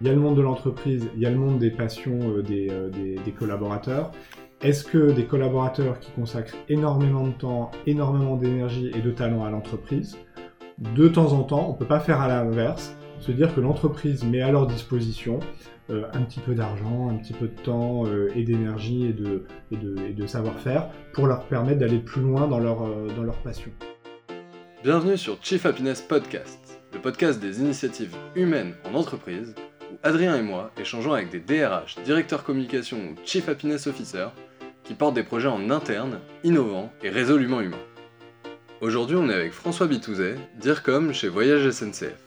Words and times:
Il 0.00 0.06
y 0.06 0.10
a 0.10 0.12
le 0.12 0.20
monde 0.20 0.36
de 0.36 0.42
l'entreprise, 0.42 1.08
il 1.14 1.22
y 1.22 1.26
a 1.26 1.30
le 1.30 1.36
monde 1.36 1.58
des 1.58 1.70
passions 1.70 2.38
des, 2.46 2.70
des, 3.24 3.32
collaborateurs. 3.32 4.12
Est-ce 4.60 4.84
que 4.84 5.10
des 5.10 5.24
collaborateurs 5.24 6.00
qui 6.00 6.10
consacrent 6.10 6.56
énormément 6.68 7.26
de 7.26 7.32
temps, 7.32 7.70
énormément 7.86 8.36
d'énergie 8.36 8.90
et 8.94 9.00
de 9.00 9.10
talent 9.10 9.44
à 9.44 9.50
l'entreprise, 9.50 10.18
de 10.78 11.08
temps 11.08 11.32
en 11.32 11.42
temps, 11.42 11.68
on 11.70 11.72
ne 11.72 11.78
peut 11.78 11.86
pas 11.86 12.00
faire 12.00 12.20
à 12.20 12.28
l'inverse, 12.28 12.94
se 13.20 13.32
dire 13.32 13.54
que 13.54 13.60
l'entreprise 13.60 14.24
met 14.24 14.42
à 14.42 14.52
leur 14.52 14.66
disposition 14.66 15.40
euh, 15.88 16.04
un 16.12 16.22
petit 16.22 16.40
peu 16.40 16.54
d'argent, 16.54 17.08
un 17.10 17.14
petit 17.14 17.32
peu 17.32 17.48
de 17.48 17.60
temps 17.62 18.04
euh, 18.06 18.28
et 18.34 18.42
d'énergie 18.42 19.06
et 19.06 19.12
de, 19.12 19.44
et 19.70 20.12
de, 20.12 20.26
savoir-faire 20.26 20.88
pour 21.14 21.26
leur 21.26 21.44
permettre 21.44 21.78
d'aller 21.78 21.98
plus 21.98 22.20
loin 22.20 22.46
dans 22.46 22.58
leur, 22.58 22.82
euh, 22.82 23.08
dans 23.16 23.22
leur 23.22 23.36
passion. 23.36 23.70
Bienvenue 24.82 25.16
sur 25.16 25.38
Chief 25.42 25.64
Happiness 25.64 26.02
Podcast, 26.02 26.80
le 26.92 27.00
podcast 27.00 27.40
des 27.40 27.60
initiatives 27.60 28.14
humaines 28.34 28.74
en 28.84 28.94
entreprise, 28.94 29.54
où 29.90 29.96
Adrien 30.02 30.36
et 30.36 30.42
moi 30.42 30.70
échangeons 30.78 31.12
avec 31.12 31.30
des 31.30 31.40
DRH, 31.40 31.96
directeurs 32.04 32.44
communication 32.44 32.96
ou 32.96 33.14
Chief 33.24 33.48
Happiness 33.48 33.86
Officer, 33.86 34.28
qui 34.84 34.94
portent 34.94 35.14
des 35.14 35.22
projets 35.22 35.48
en 35.48 35.70
interne, 35.70 36.20
innovants 36.44 36.92
et 37.02 37.10
résolument 37.10 37.60
humains. 37.60 37.76
Aujourd'hui, 38.80 39.16
on 39.16 39.28
est 39.28 39.34
avec 39.34 39.52
François 39.52 39.86
Bitouzet, 39.86 40.36
DIRCOM 40.60 41.12
chez 41.12 41.28
Voyage 41.28 41.70
SNCF. 41.70 42.26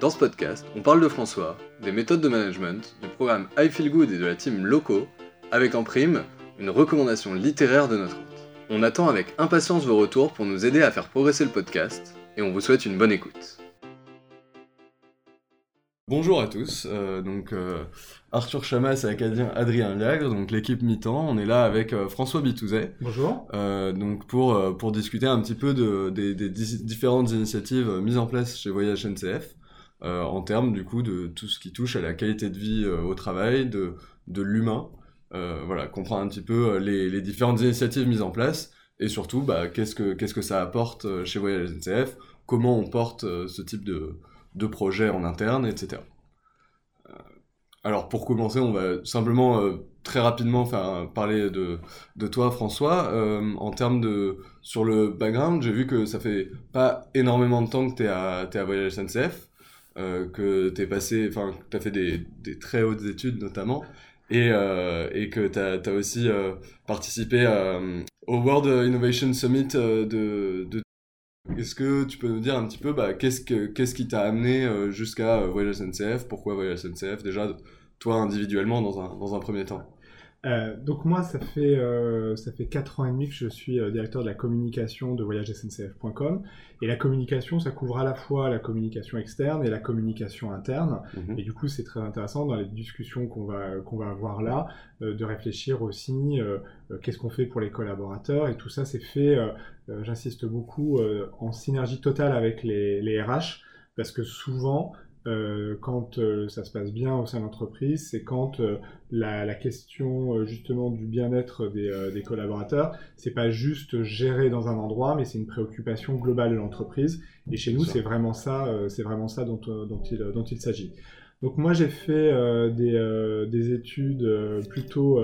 Dans 0.00 0.10
ce 0.10 0.18
podcast, 0.18 0.64
on 0.76 0.80
parle 0.80 1.00
de 1.00 1.08
François, 1.08 1.56
des 1.82 1.92
méthodes 1.92 2.20
de 2.20 2.28
management, 2.28 2.96
du 3.02 3.08
programme 3.08 3.48
I 3.58 3.68
Feel 3.68 3.90
Good 3.90 4.12
et 4.12 4.18
de 4.18 4.26
la 4.26 4.34
team 4.34 4.64
Loco, 4.64 5.08
avec 5.50 5.74
en 5.74 5.82
prime 5.82 6.22
une 6.58 6.70
recommandation 6.70 7.34
littéraire 7.34 7.88
de 7.88 7.96
notre 7.96 8.16
hôte. 8.16 8.48
On 8.70 8.82
attend 8.82 9.08
avec 9.08 9.34
impatience 9.38 9.84
vos 9.84 9.96
retours 9.96 10.32
pour 10.32 10.44
nous 10.44 10.66
aider 10.66 10.82
à 10.82 10.90
faire 10.90 11.08
progresser 11.08 11.44
le 11.44 11.50
podcast, 11.50 12.14
et 12.36 12.42
on 12.42 12.52
vous 12.52 12.60
souhaite 12.60 12.86
une 12.86 12.98
bonne 12.98 13.12
écoute. 13.12 13.58
Bonjour 16.08 16.40
à 16.40 16.46
tous, 16.46 16.86
euh, 16.88 17.20
donc 17.20 17.52
euh, 17.52 17.82
Arthur 18.30 18.62
Chamas 18.62 19.02
et 19.02 19.06
Acadien 19.06 19.50
Adrien 19.54 19.94
Liagre, 19.96 20.30
donc 20.30 20.52
l'équipe 20.52 20.82
mi-temps, 20.82 21.28
on 21.28 21.36
est 21.36 21.46
là 21.46 21.64
avec 21.64 21.92
euh, 21.92 22.08
François 22.08 22.40
Bitouzet. 22.42 22.94
Bonjour. 23.00 23.48
donc 23.52 24.26
pour, 24.26 24.76
pour 24.78 24.92
discuter 24.92 25.26
un 25.26 25.40
petit 25.40 25.56
peu 25.56 25.74
de, 25.74 26.10
des, 26.10 26.34
des 26.34 26.48
différentes 26.48 27.32
initiatives 27.32 27.90
mises 28.00 28.18
en 28.18 28.26
place 28.26 28.56
chez 28.56 28.70
Voyage 28.70 29.04
NCF. 29.04 29.56
Euh, 30.02 30.22
en 30.22 30.42
termes 30.42 30.74
du 30.74 30.84
coup 30.84 31.02
de 31.02 31.26
tout 31.26 31.48
ce 31.48 31.58
qui 31.58 31.72
touche 31.72 31.96
à 31.96 32.02
la 32.02 32.12
qualité 32.12 32.50
de 32.50 32.58
vie 32.58 32.84
euh, 32.84 33.00
au 33.00 33.14
travail, 33.14 33.66
de, 33.66 33.94
de 34.28 34.42
l'humain. 34.42 34.90
Euh, 35.32 35.62
voilà, 35.64 35.86
comprendre 35.86 36.22
un 36.22 36.28
petit 36.28 36.42
peu 36.42 36.76
les, 36.76 37.08
les, 37.08 37.22
différentes 37.22 37.60
initiatives 37.62 38.06
mises 38.06 38.22
en 38.22 38.30
place 38.30 38.72
et 39.00 39.08
surtout 39.08 39.40
bah, 39.42 39.68
qu'est-ce 39.68 39.94
que 39.94 40.12
qu'est-ce 40.12 40.34
que 40.34 40.42
ça 40.42 40.62
apporte 40.62 41.24
chez 41.24 41.38
Voyage 41.38 41.68
SNCF, 41.68 42.16
comment 42.46 42.78
on 42.78 42.86
porte 42.88 43.22
ce 43.22 43.62
type 43.62 43.84
de, 43.84 44.20
de 44.56 44.66
projet 44.66 45.10
en 45.10 45.24
interne, 45.24 45.66
etc. 45.66 46.02
Alors 47.84 48.08
pour 48.08 48.26
commencer, 48.26 48.58
on 48.58 48.72
va 48.72 49.04
simplement 49.04 49.60
très 50.02 50.18
rapidement 50.18 50.66
faire 50.66 51.08
parler 51.14 51.50
de, 51.50 51.78
de 52.16 52.26
toi 52.26 52.50
François. 52.50 53.12
en 53.58 53.70
termes 53.70 54.00
de 54.00 54.38
sur 54.60 54.84
le 54.84 55.08
background, 55.10 55.62
j'ai 55.62 55.70
vu 55.70 55.86
que 55.86 56.04
ça 56.04 56.18
fait 56.18 56.50
pas 56.72 57.06
énormément 57.14 57.62
de 57.62 57.70
temps 57.70 57.88
que 57.88 57.96
tu 57.96 58.02
es 58.02 58.08
à, 58.08 58.48
es 58.52 58.56
à 58.56 58.64
Voyage 58.64 58.92
SNCF. 58.92 59.48
Euh, 59.98 60.28
que 60.28 60.68
tu 60.68 60.86
passé, 60.86 61.26
enfin, 61.28 61.54
tu 61.70 61.76
as 61.76 61.80
fait 61.80 61.90
des, 61.90 62.18
des, 62.42 62.58
très 62.58 62.82
hautes 62.82 63.02
études 63.06 63.40
notamment, 63.40 63.82
et, 64.28 64.50
euh, 64.52 65.08
et 65.14 65.30
que 65.30 65.48
tu 65.48 65.58
as, 65.58 65.92
aussi 65.92 66.28
euh, 66.28 66.54
participé 66.86 67.46
au 68.26 68.36
World 68.38 68.86
Innovation 68.86 69.32
Summit 69.32 69.68
de, 69.68 70.04
de 70.64 70.82
est-ce 71.56 71.74
que 71.74 72.04
tu 72.04 72.18
peux 72.18 72.28
nous 72.28 72.40
dire 72.40 72.56
un 72.56 72.66
petit 72.66 72.78
peu 72.78 72.92
bah, 72.92 73.14
qu'est-ce, 73.14 73.40
que, 73.40 73.66
qu'est-ce 73.66 73.94
qui 73.94 74.08
t'a 74.08 74.22
amené 74.22 74.68
jusqu'à 74.90 75.40
Voyage 75.46 75.76
SNCF 75.76 76.26
Pourquoi 76.28 76.54
Voyage 76.54 76.78
SNCF 76.78 77.22
Déjà, 77.22 77.56
toi 77.98 78.16
individuellement 78.16 78.82
dans 78.82 79.00
un, 79.00 79.16
dans 79.16 79.34
un 79.34 79.38
premier 79.40 79.64
temps 79.64 79.95
euh, 80.44 80.76
donc 80.76 81.04
moi, 81.04 81.22
ça 81.22 81.40
fait 81.40 81.76
euh, 81.76 82.36
ça 82.36 82.52
fait 82.52 82.66
quatre 82.66 83.00
ans 83.00 83.06
et 83.06 83.10
demi 83.10 83.28
que 83.28 83.34
je 83.34 83.48
suis 83.48 83.80
euh, 83.80 83.90
directeur 83.90 84.22
de 84.22 84.28
la 84.28 84.34
communication 84.34 85.14
de 85.14 85.24
voyagesncf.com 85.24 86.42
et 86.82 86.86
la 86.86 86.96
communication, 86.96 87.58
ça 87.58 87.70
couvre 87.70 87.98
à 87.98 88.04
la 88.04 88.14
fois 88.14 88.50
la 88.50 88.58
communication 88.58 89.18
externe 89.18 89.64
et 89.64 89.70
la 89.70 89.78
communication 89.78 90.52
interne. 90.52 91.00
Mhm. 91.16 91.38
Et 91.38 91.42
du 91.42 91.52
coup, 91.52 91.68
c'est 91.68 91.84
très 91.84 92.00
intéressant 92.00 92.46
dans 92.46 92.54
les 92.54 92.66
discussions 92.66 93.26
qu'on 93.26 93.44
va 93.44 93.76
qu'on 93.84 93.96
va 93.96 94.10
avoir 94.10 94.42
là 94.42 94.68
de 95.00 95.24
réfléchir 95.24 95.82
aussi 95.82 96.38
qu'est-ce 97.02 97.18
qu'on 97.18 97.30
fait 97.30 97.46
pour 97.46 97.60
les 97.60 97.70
collaborateurs 97.70 98.48
et 98.48 98.56
tout 98.56 98.68
ça, 98.68 98.84
c'est 98.84 99.02
fait. 99.02 99.38
J'insiste 100.02 100.44
beaucoup 100.44 101.00
en 101.38 101.52
synergie 101.52 102.00
totale 102.00 102.32
avec 102.32 102.62
les, 102.62 103.00
les 103.00 103.22
RH 103.22 103.62
parce 103.96 104.12
que 104.12 104.22
souvent 104.22 104.92
euh, 105.26 105.76
quand 105.80 106.18
euh, 106.18 106.48
ça 106.48 106.64
se 106.64 106.70
passe 106.70 106.92
bien 106.92 107.14
au 107.16 107.26
sein 107.26 107.38
de 107.38 107.44
l'entreprise, 107.44 108.08
c'est 108.10 108.22
quand 108.22 108.60
euh, 108.60 108.78
la, 109.10 109.54
question 109.54 110.44
justement 110.44 110.90
du 110.90 111.06
bien-être 111.06 111.68
des, 111.68 112.10
des, 112.12 112.22
collaborateurs, 112.22 112.96
c'est 113.16 113.30
pas 113.30 113.50
juste 113.50 114.02
géré 114.02 114.50
dans 114.50 114.68
un 114.68 114.76
endroit, 114.76 115.14
mais 115.16 115.24
c'est 115.24 115.38
une 115.38 115.46
préoccupation 115.46 116.14
globale 116.14 116.50
de 116.50 116.56
l'entreprise. 116.56 117.22
Et 117.50 117.56
chez 117.56 117.72
nous, 117.72 117.84
c'est 117.84 118.00
vraiment 118.00 118.32
ça, 118.32 118.68
c'est 118.88 119.02
vraiment 119.02 119.28
ça 119.28 119.44
dont, 119.44 119.60
dont 119.64 120.02
il, 120.10 120.18
dont 120.18 120.44
il 120.44 120.60
s'agit. 120.60 120.92
Donc 121.42 121.58
moi 121.58 121.72
j'ai 121.74 121.88
fait 121.88 122.32
des, 122.72 123.46
des, 123.50 123.72
études 123.72 124.26
plutôt 124.70 125.22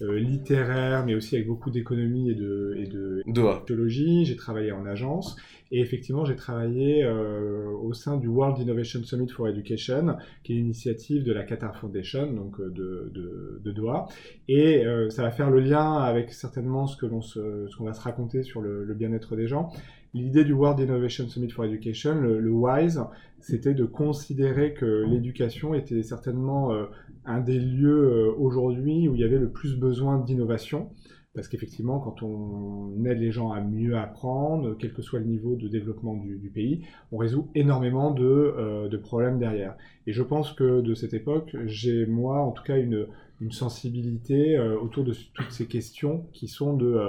littéraires, 0.00 1.06
mais 1.06 1.14
aussi 1.14 1.36
avec 1.36 1.46
beaucoup 1.46 1.70
d'économie 1.70 2.30
et 2.30 2.34
de, 2.34 2.74
et 2.76 2.86
de, 2.86 3.22
de 3.26 3.88
J'ai 3.88 4.36
travaillé 4.36 4.72
en 4.72 4.84
agence 4.84 5.36
et 5.74 5.80
effectivement, 5.80 6.24
j'ai 6.24 6.36
travaillé 6.36 7.02
euh, 7.02 7.68
au 7.82 7.94
sein 7.94 8.16
du 8.16 8.28
World 8.28 8.60
Innovation 8.60 9.02
Summit 9.02 9.28
for 9.28 9.48
Education, 9.48 10.16
qui 10.44 10.52
est 10.52 10.56
l'initiative 10.56 11.24
de 11.24 11.32
la 11.32 11.42
Qatar 11.42 11.76
Foundation, 11.76 12.30
donc 12.30 12.60
euh, 12.60 12.70
de, 12.70 13.60
de, 13.60 13.72
Doha. 13.72 14.06
Et 14.46 14.86
euh, 14.86 15.10
ça 15.10 15.22
va 15.22 15.32
faire 15.32 15.50
le 15.50 15.58
lien 15.58 15.94
avec 15.94 16.32
certainement 16.32 16.86
ce 16.86 16.96
que 16.96 17.06
l'on 17.06 17.22
ce 17.22 17.74
qu'on 17.76 17.86
va 17.86 17.92
se 17.92 18.00
raconter 18.00 18.44
sur 18.44 18.60
le, 18.60 18.94
bien-être 18.94 19.34
des 19.34 19.48
gens. 19.48 19.72
L'idée 20.14 20.44
du 20.44 20.52
World 20.52 20.80
Innovation 20.80 21.28
Summit 21.28 21.50
for 21.50 21.64
Education, 21.64 22.14
le, 22.14 22.50
WISE, 22.50 23.00
c'était 23.40 23.74
de 23.74 23.84
considérer 23.84 24.72
que 24.72 25.04
l'éducation 25.06 25.74
était 25.74 26.02
certainement 26.02 26.70
un 27.24 27.40
des 27.40 27.58
lieux 27.58 28.32
aujourd'hui 28.38 29.08
où 29.08 29.16
il 29.16 29.20
y 29.20 29.24
avait 29.24 29.38
le 29.38 29.50
plus 29.50 29.76
besoin 29.76 30.18
d'innovation. 30.18 30.90
Parce 31.34 31.48
qu'effectivement, 31.48 31.98
quand 31.98 32.22
on 32.22 33.04
aide 33.04 33.18
les 33.18 33.32
gens 33.32 33.50
à 33.50 33.60
mieux 33.60 33.96
apprendre, 33.96 34.76
quel 34.78 34.92
que 34.92 35.02
soit 35.02 35.18
le 35.18 35.24
niveau 35.24 35.56
de 35.56 35.66
développement 35.66 36.14
du, 36.14 36.48
pays, 36.54 36.86
on 37.10 37.16
résout 37.16 37.48
énormément 37.56 38.12
de, 38.12 38.24
euh, 38.24 38.88
de, 38.88 38.96
problèmes 38.96 39.40
derrière. 39.40 39.76
Et 40.06 40.12
je 40.12 40.22
pense 40.22 40.52
que 40.52 40.80
de 40.80 40.94
cette 40.94 41.12
époque, 41.12 41.56
j'ai 41.66 42.06
moi, 42.06 42.40
en 42.40 42.52
tout 42.52 42.62
cas, 42.62 42.78
une, 42.78 43.08
une 43.40 43.50
sensibilité 43.50 44.56
euh, 44.56 44.78
autour 44.78 45.02
de 45.02 45.12
toutes 45.34 45.50
ces 45.50 45.66
questions 45.66 46.24
qui 46.32 46.46
sont 46.46 46.76
de 46.76 47.00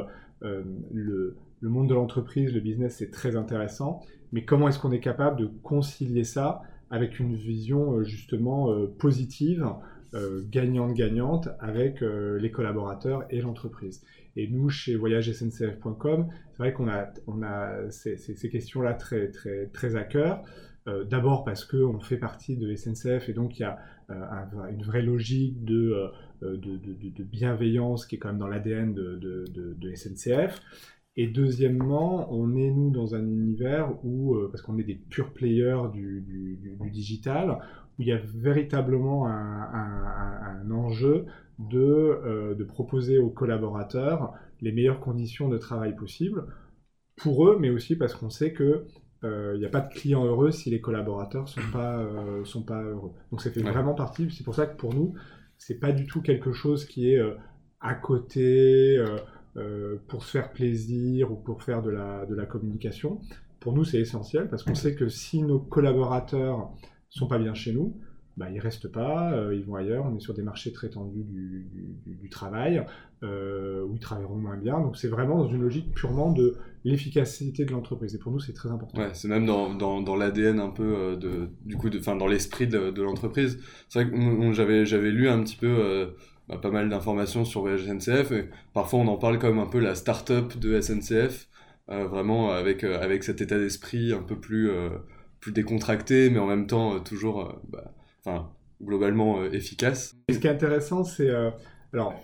euh, 0.42 0.64
le, 0.92 1.38
le, 1.66 1.70
monde 1.72 1.90
de 1.90 1.94
l'entreprise, 1.94 2.54
le 2.54 2.60
business, 2.60 2.98
c'est 2.98 3.12
très 3.12 3.36
intéressant, 3.36 4.02
mais 4.32 4.46
comment 4.46 4.68
est-ce 4.68 4.80
qu'on 4.80 4.92
est 4.92 5.00
capable 5.00 5.40
de 5.40 5.50
concilier 5.64 6.24
ça 6.24 6.62
avec 6.92 7.20
une 7.20 7.36
vision 7.36 8.04
justement 8.04 8.70
positive 9.00 9.66
euh, 10.16 10.44
gagnante-gagnante 10.50 11.50
avec 11.60 12.02
euh, 12.02 12.40
les 12.40 12.50
collaborateurs 12.50 13.26
et 13.30 13.42
l'entreprise? 13.42 14.02
Et 14.38 14.48
nous, 14.48 14.70
chez 14.70 14.96
voyagesncf.com, 14.96 16.28
c'est 16.52 16.58
vrai 16.58 16.72
qu'on 16.72 16.88
a, 16.88 17.10
on 17.28 17.44
a 17.44 17.90
ces, 17.90 18.50
questions-là 18.50 18.94
très, 18.94 19.30
très, 19.30 19.66
très 19.74 19.98
à 19.98 20.04
cœur. 20.04 20.42
Euh, 20.88 21.04
d'abord 21.04 21.44
parce 21.44 21.66
qu'on 21.66 22.00
fait 22.00 22.16
partie 22.16 22.56
de 22.56 22.74
SNCF 22.76 23.28
et 23.28 23.34
donc 23.34 23.60
il 23.60 23.64
y 23.64 23.66
a 23.66 23.80
une 24.70 24.84
vraie 24.84 25.02
logique 25.02 25.66
de, 25.66 26.12
bienveillance 27.20 28.06
qui 28.06 28.16
est 28.16 28.20
quand 28.20 28.30
même 28.30 28.38
dans 28.38 28.48
l'ADN 28.48 28.94
de, 28.94 29.96
SNCF. 29.96 30.62
Et 31.18 31.28
deuxièmement, 31.28 32.28
on 32.34 32.56
est 32.56 32.72
nous 32.72 32.92
dans 32.92 33.16
un 33.16 33.26
univers 33.26 33.94
où, 34.04 34.36
parce 34.52 34.62
qu'on 34.62 34.78
est 34.78 34.84
des 34.84 34.96
purs 34.96 35.32
players 35.32 35.84
du, 35.94 36.22
du, 36.22 36.58
du, 36.58 36.90
digital, 36.90 37.60
où 37.98 38.02
il 38.02 38.08
y 38.08 38.12
a 38.12 38.18
véritablement 38.18 39.28
un, 39.28 40.72
enjeu 40.72 41.26
de, 41.60 41.80
euh, 41.80 42.56
de, 42.56 42.64
proposer 42.64 43.18
aux 43.18 43.30
collaborateurs 43.30 44.34
les 44.62 44.72
meilleures 44.72 45.00
conditions 45.00 45.48
de 45.48 45.58
travail 45.58 45.96
possibles 45.96 46.46
pour 47.16 47.48
eux, 47.48 47.58
mais 47.60 47.70
aussi 47.70 47.96
parce 47.96 48.14
qu'on 48.14 48.30
sait 48.30 48.52
que 48.52 48.86
euh, 49.24 49.54
il 49.56 49.60
n'y 49.60 49.66
a 49.66 49.70
pas 49.70 49.82
de 49.82 49.92
clients 49.94 50.26
heureux 50.26 50.52
si 50.52 50.70
les 50.70 50.82
collaborateurs 50.82 51.48
sont 51.48 51.62
pas 51.72 52.00
euh, 52.00 52.44
sont 52.44 52.64
pas 52.64 52.82
heureux. 52.84 53.14
Donc 53.32 53.42
ça 53.42 53.52
fait 53.52 53.62
vraiment 53.62 53.94
partie. 53.94 54.30
C'est 54.32 54.44
pour 54.44 54.56
ça 54.56 54.66
que 54.66 54.76
pour 54.76 54.94
nous, 54.94 55.14
c'est 55.58 55.80
pas 55.80 55.92
du 55.92 56.06
tout 56.06 56.22
quelque 56.22 56.52
chose 56.52 56.86
qui 56.86 57.12
est 57.12 57.22
à 57.80 57.96
côté 57.96 59.02
pour 60.08 60.24
se 60.24 60.32
faire 60.32 60.52
plaisir 60.52 61.32
ou 61.32 61.36
pour 61.36 61.64
faire 61.64 61.82
de 61.82 61.90
la 61.90 62.26
de 62.26 62.36
la 62.36 62.46
communication. 62.46 63.20
Pour 63.60 63.74
nous, 63.74 63.84
c'est 63.84 64.00
essentiel 64.00 64.50
parce 64.50 64.64
qu'on 64.64 64.76
sait 64.76 64.96
que 64.96 65.10
si 65.10 65.42
nos 65.42 65.60
collaborateurs 65.60 66.72
sont 67.10 67.28
pas 67.28 67.40
bien 67.40 67.54
chez 67.54 67.74
nous, 67.74 67.98
bah, 68.38 68.52
ils 68.52 68.60
restent 68.60 68.90
pas, 68.90 69.34
ils 69.54 69.64
vont 69.64 69.76
ailleurs. 69.76 70.06
On 70.06 70.16
est 70.16 70.20
sur 70.20 70.34
des 70.34 70.44
marchés 70.44 70.74
très 70.74 70.90
tendus 70.90 71.24
du, 71.24 71.68
du, 72.06 72.30
travail, 72.30 72.86
où 73.24 73.94
ils 73.94 74.00
travailleront 74.00 74.36
moins 74.36 74.58
bien. 74.58 74.80
Donc 74.82 74.98
c'est 74.98 75.08
vraiment 75.08 75.38
dans 75.38 75.48
une 75.48 75.62
logique 75.62 75.94
purement 75.94 76.32
de 76.32 76.58
l'efficacité 76.84 77.66
de 77.66 77.72
l'entreprise. 77.72 78.14
Et 78.14 78.20
pour 78.20 78.32
nous, 78.32 78.40
c'est 78.40 78.54
très 78.54 78.70
important. 78.70 79.00
Ouais, 79.00 79.12
c'est 79.14 79.30
même 79.30 79.46
dans, 79.46 79.74
dans, 79.74 80.02
dans 80.02 80.16
l'ADN 80.18 80.60
un 80.60 80.70
peu, 80.70 81.16
de, 81.16 81.50
du 81.66 81.78
coup, 81.78 81.90
de, 81.90 82.00
dans 82.00 82.28
l'esprit 82.28 82.68
de, 82.68 82.92
de 82.92 83.02
l'entreprise. 83.02 83.58
C'est 83.88 84.04
vrai 84.04 84.12
que 84.12 84.52
j'avais, 84.52 84.86
j'avais 84.86 85.12
lu 85.12 85.30
un 85.30 85.42
petit 85.42 85.56
peu 85.56 86.14
bah, 86.48 86.58
pas 86.58 86.70
mal 86.70 86.90
d'informations 86.90 87.44
sur 87.44 87.62
Voyage 87.62 87.86
SNCF. 87.86 88.32
Et 88.32 88.50
parfois, 88.74 89.00
on 89.00 89.08
en 89.08 89.18
parle 89.18 89.40
comme 89.40 89.60
un 89.60 89.66
peu 89.66 89.80
la 89.80 89.96
start-up 89.96 90.58
de 90.58 90.80
SNCF, 90.80 91.48
euh, 91.90 92.08
vraiment 92.08 92.52
avec, 92.52 92.84
euh, 92.84 93.00
avec 93.02 93.24
cet 93.24 93.42
état 93.42 93.58
d'esprit 93.58 94.14
un 94.14 94.22
peu 94.22 94.40
plus, 94.40 94.70
euh, 94.70 94.90
plus 95.40 95.52
décontracté, 95.52 96.30
mais 96.30 96.40
en 96.40 96.48
même 96.48 96.68
temps 96.68 97.00
toujours 97.00 97.60
bah, 97.70 98.52
globalement 98.84 99.44
efficace. 99.46 100.16
ce 100.30 100.38
qui 100.38 100.48
est 100.48 100.52
intéressant, 100.52 101.04
c'est. 101.04 101.32
alors, 101.94 102.16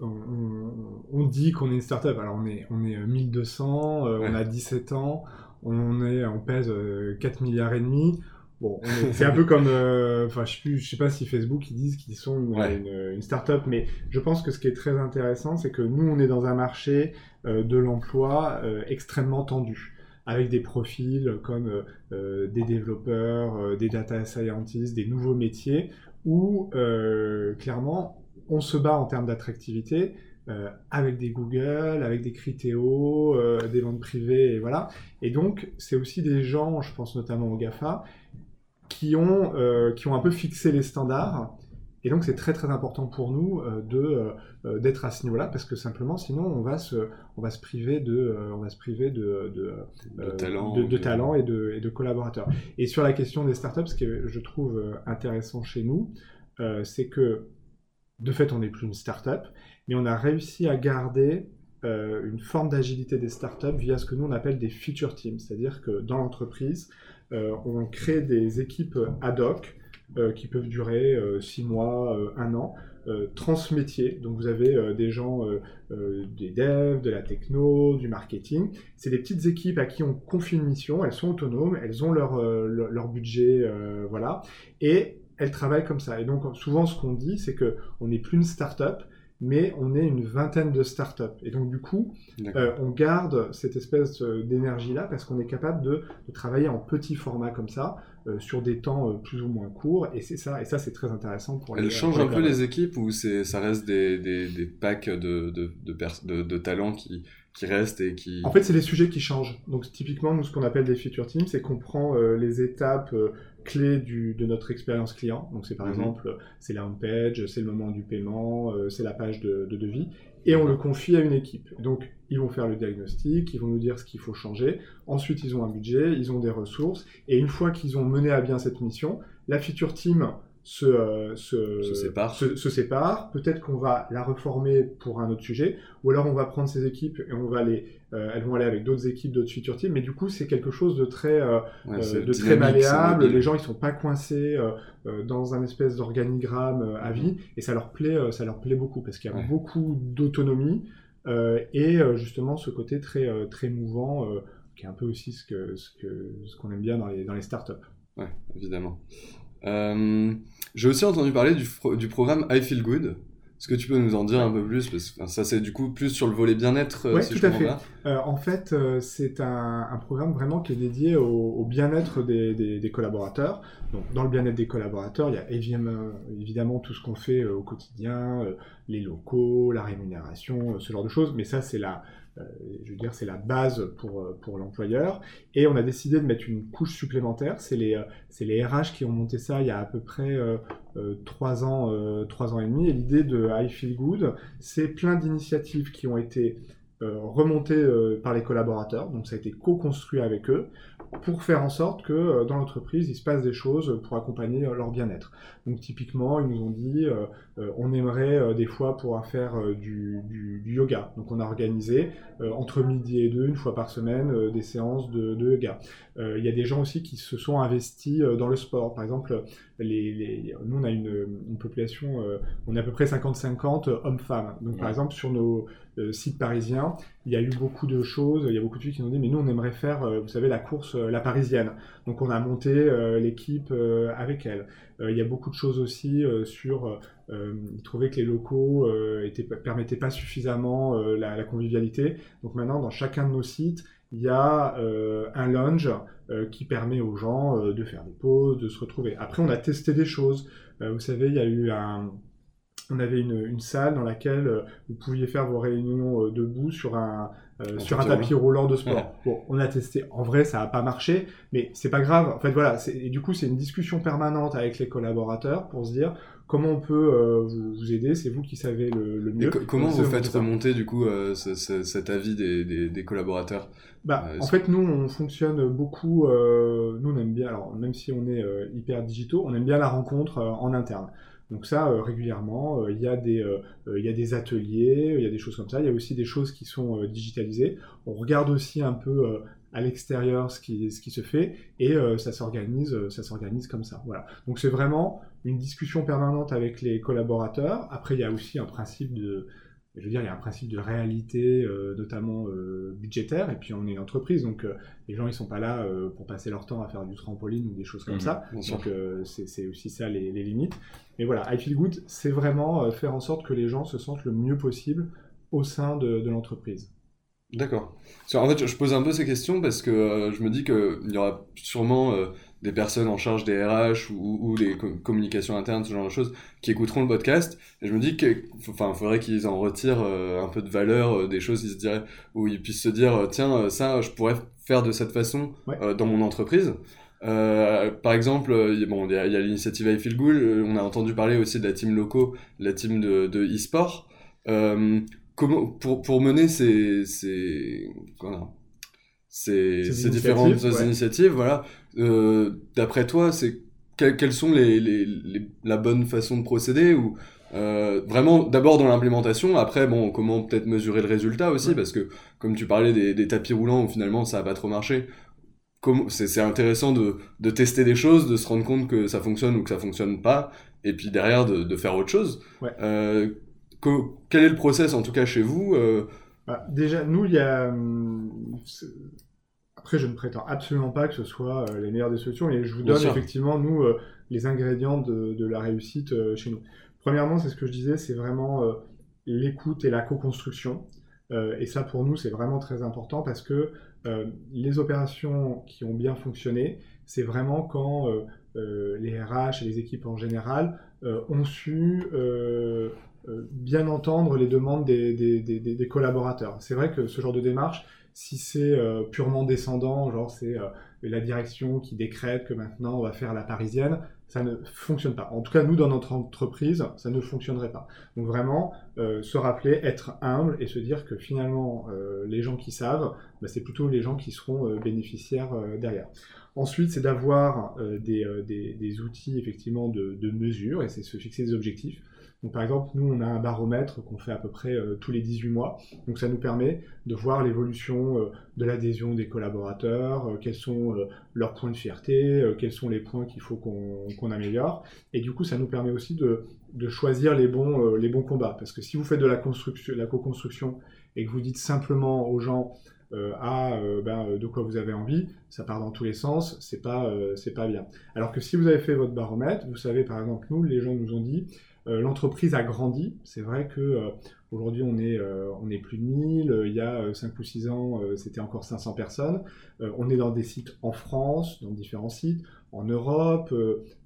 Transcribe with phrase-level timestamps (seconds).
[0.00, 2.18] on, dit qu'on est une start-up.
[2.18, 5.24] Alors, on est, on est 1200, on a 17 ans,
[5.62, 6.72] on, est, on pèse
[7.20, 8.20] 4 milliards et demi.
[8.60, 8.80] Bon,
[9.12, 12.16] c'est un peu comme, euh, enfin, je, je sais pas si Facebook ils disent qu'ils
[12.16, 15.82] sont une, une, start-up, mais je pense que ce qui est très intéressant, c'est que
[15.82, 17.12] nous, on est dans un marché
[17.46, 19.94] euh, de l'emploi euh, extrêmement tendu,
[20.26, 25.90] avec des profils comme des développeurs, des data scientists, des nouveaux métiers,
[26.24, 26.70] où
[27.58, 30.14] clairement, on se bat en termes d'attractivité,
[30.50, 34.88] euh, avec des Google, avec des Criteo, euh, des ventes privées, et voilà.
[35.22, 38.04] Et donc, c'est aussi des gens, je pense notamment aux GAFA,
[38.88, 41.56] qui ont, euh, qui ont un peu fixé les standards.
[42.02, 44.34] Et donc, c'est très très important pour nous de
[44.78, 47.08] d'être à ce niveau-là, parce que simplement, sinon, on va se,
[47.38, 49.72] on va se priver de, on va se priver de, de,
[50.22, 52.46] de talent, de, talent et, de, et de collaborateurs.
[52.76, 56.12] Et sur la question des startups, ce que je trouve intéressant chez nous,
[56.82, 57.48] c'est que
[58.20, 59.42] de fait, on n'est plus une startup,
[59.88, 61.48] mais on a réussi à garder
[61.84, 65.38] euh, une forme d'agilité des startups via ce que nous on appelle des feature teams,
[65.38, 66.92] c'est-à-dire que dans l'entreprise, euh,
[67.30, 69.76] on crée des équipes ad hoc
[70.16, 72.74] euh, qui peuvent durer 6 mois, 1 an,
[73.34, 74.18] transmétiers.
[74.22, 75.44] Donc vous avez des gens,
[75.90, 78.70] des devs, de la techno, du marketing.
[78.96, 82.12] C'est des petites équipes à qui on confie une mission, elles sont autonomes, elles ont
[82.12, 83.68] leur, leur, leur budget,
[84.08, 84.42] voilà,
[84.80, 86.20] et elles travaillent comme ça.
[86.20, 89.02] Et donc souvent ce qu'on dit, c'est que on n'est plus une start-up,
[89.40, 91.24] mais on est une vingtaine de startups.
[91.42, 92.12] Et donc, du coup,
[92.56, 97.14] euh, on garde cette espèce euh, d'énergie-là parce qu'on est capable de, travailler en petit
[97.14, 97.96] format comme ça,
[98.38, 100.08] sur des temps plus ou moins courts.
[100.14, 102.96] Et c'est ça, et ça, c'est très intéressant pour Elle change un peu les équipes
[102.96, 108.00] ou ça reste des, des, des packs de, de, de, de talents qui, qui restent
[108.00, 108.40] et qui...
[108.44, 109.60] En fait, c'est les sujets qui changent.
[109.68, 113.14] Donc, typiquement, nous, ce qu'on appelle des feature teams, c'est qu'on prend les étapes
[113.64, 115.50] clés du, de notre expérience client.
[115.52, 115.94] Donc c'est par mhm.
[115.94, 119.66] exemple, c'est la home page, c'est le moment du paiement, euh, c'est la page de,
[119.68, 120.08] de, devis,
[120.46, 121.70] et on le confie à une équipe.
[121.80, 124.80] Donc ils vont faire le diagnostic, ils vont nous dire ce qu'il faut changer.
[125.06, 128.30] Ensuite, ils ont un budget, ils ont des ressources, et une fois qu'ils ont mené
[128.30, 130.32] à bien cette mission, la feature team
[130.64, 133.30] se, euh, se, se, sépare.
[133.32, 136.86] Peut-être qu'on va la reformer pour un autre sujet, ou alors on va prendre ces
[136.86, 139.92] équipes et on va les, euh, elles vont aller avec d'autres équipes, d'autres feature teams.
[139.92, 143.26] Mais du coup, c'est quelque chose de très, euh, de très malléable.
[143.26, 144.58] Les gens, ils sont pas coincés
[145.26, 149.18] dans un espèce d'organigramme à vie, et ça leur plaît, ça leur plaît beaucoup parce
[149.18, 150.88] qu'il y a beaucoup d'autonomie
[151.26, 154.26] et justement ce côté très, très mouvant
[154.76, 157.24] qui est un peu aussi ce que ce que ce qu'on aime bien dans les
[157.24, 157.72] dans les startups.
[158.16, 158.98] Ouais, évidemment.
[159.66, 160.32] Euh,
[160.74, 163.16] j'ai aussi entendu parler du, du, programme I Feel Good.
[163.58, 164.90] Est-ce que tu peux nous en dire un peu plus?
[164.90, 167.50] Parce que ça, c'est du coup plus sur le volet bien-être, euh, si tout à
[167.50, 167.68] fait.
[168.04, 172.78] Euh, en fait, c'est un, un, programme vraiment qui est dédié au, bien-être des, des,
[172.78, 173.62] des, collaborateurs.
[173.92, 177.44] Donc, dans le bien-être des collaborateurs, il y a évidemment, évidemment tout ce qu'on fait
[177.44, 178.44] au quotidien,
[178.88, 181.32] les locaux, la rémunération, ce genre de choses.
[181.34, 182.02] Mais ça, c'est la,
[182.84, 185.20] je veux dire, c'est la base pour, euh, pour l'employeur.
[185.54, 187.60] Et on a décidé de mettre une couche supplémentaire.
[187.60, 188.02] C'est les, euh,
[188.40, 190.36] les RH qui ont monté ça il y a à peu près
[191.24, 192.88] trois ans, trois ans et demi.
[192.88, 196.58] Et l'idée de I Feel Good, c'est plein d'initiatives qui ont été
[197.00, 197.86] remontées
[198.22, 199.10] par les collaborateurs.
[199.10, 200.68] Donc ça a été co-construit avec eux
[201.22, 204.66] pour faire en sorte que euh, dans l'entreprise, il se passe des choses pour accompagner
[204.66, 205.32] euh, leur bien-être.
[205.66, 207.26] Donc typiquement, ils nous ont dit, euh,
[207.56, 211.12] on aimerait des fois pouvoir faire du, du, du, yoga.
[211.16, 215.34] Donc on a organisé entre midi et deux, une fois par semaine, des séances de,
[215.34, 215.78] de yoga.
[216.18, 218.94] Il y a des gens aussi qui se sont investis dans le sport.
[218.94, 219.44] Par exemple,
[219.78, 222.24] les, les, nous on a une, une population,
[222.66, 224.56] on est à peu près 50-50 hommes-femmes.
[224.60, 225.66] Donc par exemple, sur nos
[226.10, 228.92] sites parisiens, il y a eu beaucoup de choses, il y a beaucoup de filles
[228.92, 231.20] qui nous ont dit, mais nous on aimerait faire, vous savez, la course euh, la
[231.20, 231.70] parisienne.
[232.06, 234.66] Donc on a monté euh, l'équipe euh, avec elle.
[235.00, 238.88] Il y a beaucoup de choses aussi sur, ils trouvaient que les locaux
[239.22, 242.16] étaient, permettaient pas suffisamment la, convivialité.
[242.42, 245.90] Donc maintenant, dans chacun de nos sites, il y a un lounge
[246.52, 249.16] qui permet aux gens de faire des pauses, de se retrouver.
[249.16, 250.48] Après, on a testé des choses.
[250.80, 252.12] vous savez, il y a eu un,
[252.90, 256.96] on avait une, salle dans laquelle euh, vous pouviez faire vos réunions euh, debout sur
[256.96, 257.30] un,
[257.60, 259.14] euh, sur un tapis roulant de sport.
[259.24, 260.04] Bon, on a testé.
[260.10, 262.32] En vrai, ça n'a pas marché, mais c'est pas grave.
[262.34, 262.78] En fait, voilà.
[262.92, 266.14] Et du coup, c'est une discussion permanente avec les collaborateurs pour se dire
[266.48, 268.16] comment on peut vous, aider.
[268.16, 269.50] C'est vous qui savez le, mieux.
[269.50, 273.68] comment vous faites remonter du coup cet avis des, des, collaborateurs?
[274.04, 276.26] Bah, En fait, nous, on fonctionne beaucoup.
[276.26, 277.48] nous, on aime bien.
[277.48, 278.44] Alors, même si on est
[278.74, 281.06] hyper digitaux, on aime bien la rencontre en interne.
[281.50, 283.60] Donc ça, euh, régulièrement, euh, il y, a des, euh,
[283.98, 285.80] il y a des ateliers, il y a des choses comme ça.
[285.80, 287.78] Il y a aussi des choses qui sont digitalisées.
[288.06, 289.40] On regarde aussi un peu
[289.72, 294.00] à l'extérieur ce qui, ce qui se fait et ça s'organise ça s'organise comme ça
[294.06, 298.60] voilà donc c'est vraiment une discussion permanente avec les collaborateurs après il y a aussi
[298.60, 299.48] un principe de
[299.96, 303.56] je veux dire, il y a un principe de réalité, euh, notamment euh, budgétaire, et
[303.56, 304.74] puis on est une entreprise, donc euh,
[305.06, 305.86] les gens ils sont pas là
[306.16, 308.44] pour passer leur temps à faire du trampoline ou des choses comme mmh, ça.
[308.52, 308.88] Donc
[309.24, 310.74] c'est aussi ça les, les, limites.
[311.18, 314.24] Mais voilà, I Feel Good, c'est vraiment faire en sorte que les gens se sentent
[314.24, 315.10] le mieux possible
[315.52, 316.90] au sein de, de l'entreprise.
[317.52, 317.94] D'accord.
[318.34, 321.16] En fait, je pose un peu ces questions parce que je me dis qu'il y
[321.16, 322.14] aura sûrement
[322.64, 326.32] des personnes en charge des RH ou, ou des communications internes, ce genre de choses,
[326.62, 327.58] qui écouteront le podcast.
[327.82, 331.14] Et je me dis qu'il enfin, faudrait qu'ils en retirent euh, un peu de valeur,
[331.14, 332.04] euh, des choses, ils se diraient,
[332.34, 335.52] où ils puissent se dire, euh, tiens, ça, je pourrais faire de cette façon
[335.98, 336.72] dans mon entreprise.
[337.20, 338.52] par exemple,
[338.88, 341.74] bon, il y a, l'initiative I Feel Good, on a entendu parler aussi de la
[341.74, 344.08] team loco, la team de, de e-sport.
[345.34, 347.90] comment, pour, pour mener ces, ces,
[349.36, 351.64] ces, ces, différentes initiatives, voilà.
[351.98, 353.58] Euh, D'après toi, c'est
[353.96, 355.08] quelles sont les, les,
[355.64, 357.16] la bonne façon de procéder ou
[357.52, 362.08] euh, vraiment d'abord dans l'implémentation, après bon comment peut-être mesurer le résultat aussi parce que
[362.38, 365.08] comme tu parlais des, des, tapis roulants où finalement ça a pas trop marché,
[366.08, 369.64] c'est intéressant de, de, tester des choses, de se rendre compte que ça fonctionne ou
[369.64, 370.52] que ça fonctionne pas,
[370.84, 372.40] et puis derrière de, de faire autre chose.
[372.80, 373.30] Euh,
[374.30, 376.08] quel est le process en tout cas chez vous euh,
[376.46, 377.68] bah, déjà, nous, il y a.
[377.68, 378.58] Hum,
[379.76, 382.64] après, je ne prétends absolument pas que ce soit euh, les meilleures des solutions, et
[382.64, 386.60] je vous donne effectivement, nous, euh, les ingrédients de, de la réussite euh, chez nous.
[387.00, 388.64] Premièrement, c'est ce que je disais, c'est vraiment
[389.26, 390.86] l'écoute et la co-construction.
[391.30, 393.72] et ça, pour nous, c'est vraiment très important parce que
[394.52, 398.08] les opérations qui ont bien fonctionné, c'est vraiment quand
[398.54, 400.78] les RH et les équipes en général
[401.28, 402.88] ont su euh,
[403.50, 406.56] bien entendre les demandes des, des, des, des collaborateurs.
[406.60, 410.68] C'est vrai que ce genre de démarche, si c'est euh, purement descendant, genre c'est euh,
[411.02, 415.28] la direction qui décrète que maintenant on va faire la parisienne, ça ne fonctionne pas.
[415.32, 417.86] En tout cas, nous, dans notre entreprise, ça ne fonctionnerait pas.
[418.16, 421.86] Donc vraiment, se rappeler, être humble et se dire que finalement,
[422.26, 426.08] les gens qui savent, bah, c'est plutôt les gens qui seront bénéficiaires derrière.
[426.56, 431.44] Ensuite, c'est d'avoir des, des, des, outils effectivement de, de mesure et c'est se fixer
[431.44, 432.00] des objectifs.
[432.44, 435.12] Donc, par exemple, nous, on a un baromètre qu'on fait à peu près euh, tous
[435.12, 435.78] les 18 mois.
[436.06, 440.94] Donc, ça nous permet de voir l'évolution euh, de l'adhésion des collaborateurs, euh, quels sont
[441.32, 444.84] leurs points de fierté, quels sont les points qu'il faut qu'on améliore.
[445.14, 448.54] Et du coup, ça nous permet aussi de, de choisir les bons, les bons combats.
[448.58, 450.78] Parce que si vous faites de la, construction, la co-construction
[451.16, 452.74] et que vous dites simplement aux gens
[453.40, 457.14] ah, ben, de quoi vous avez envie, ça part dans tous les sens, c'est pas,
[457.36, 457.86] c'est pas bien.
[458.16, 460.94] Alors que si vous avez fait votre baromètre, vous savez par exemple, nous, les gens
[460.94, 461.46] nous ont dit,
[461.86, 463.16] l'entreprise a grandi.
[463.24, 464.08] C'est vrai que euh,
[464.50, 466.62] aujourd'hui on est euh, on est plus de 1000.
[466.66, 469.42] il y a 5 ou 6 ans, c'était encore 500 personnes.
[469.80, 473.54] on est dans des sites en France, dans différents sites, en Europe,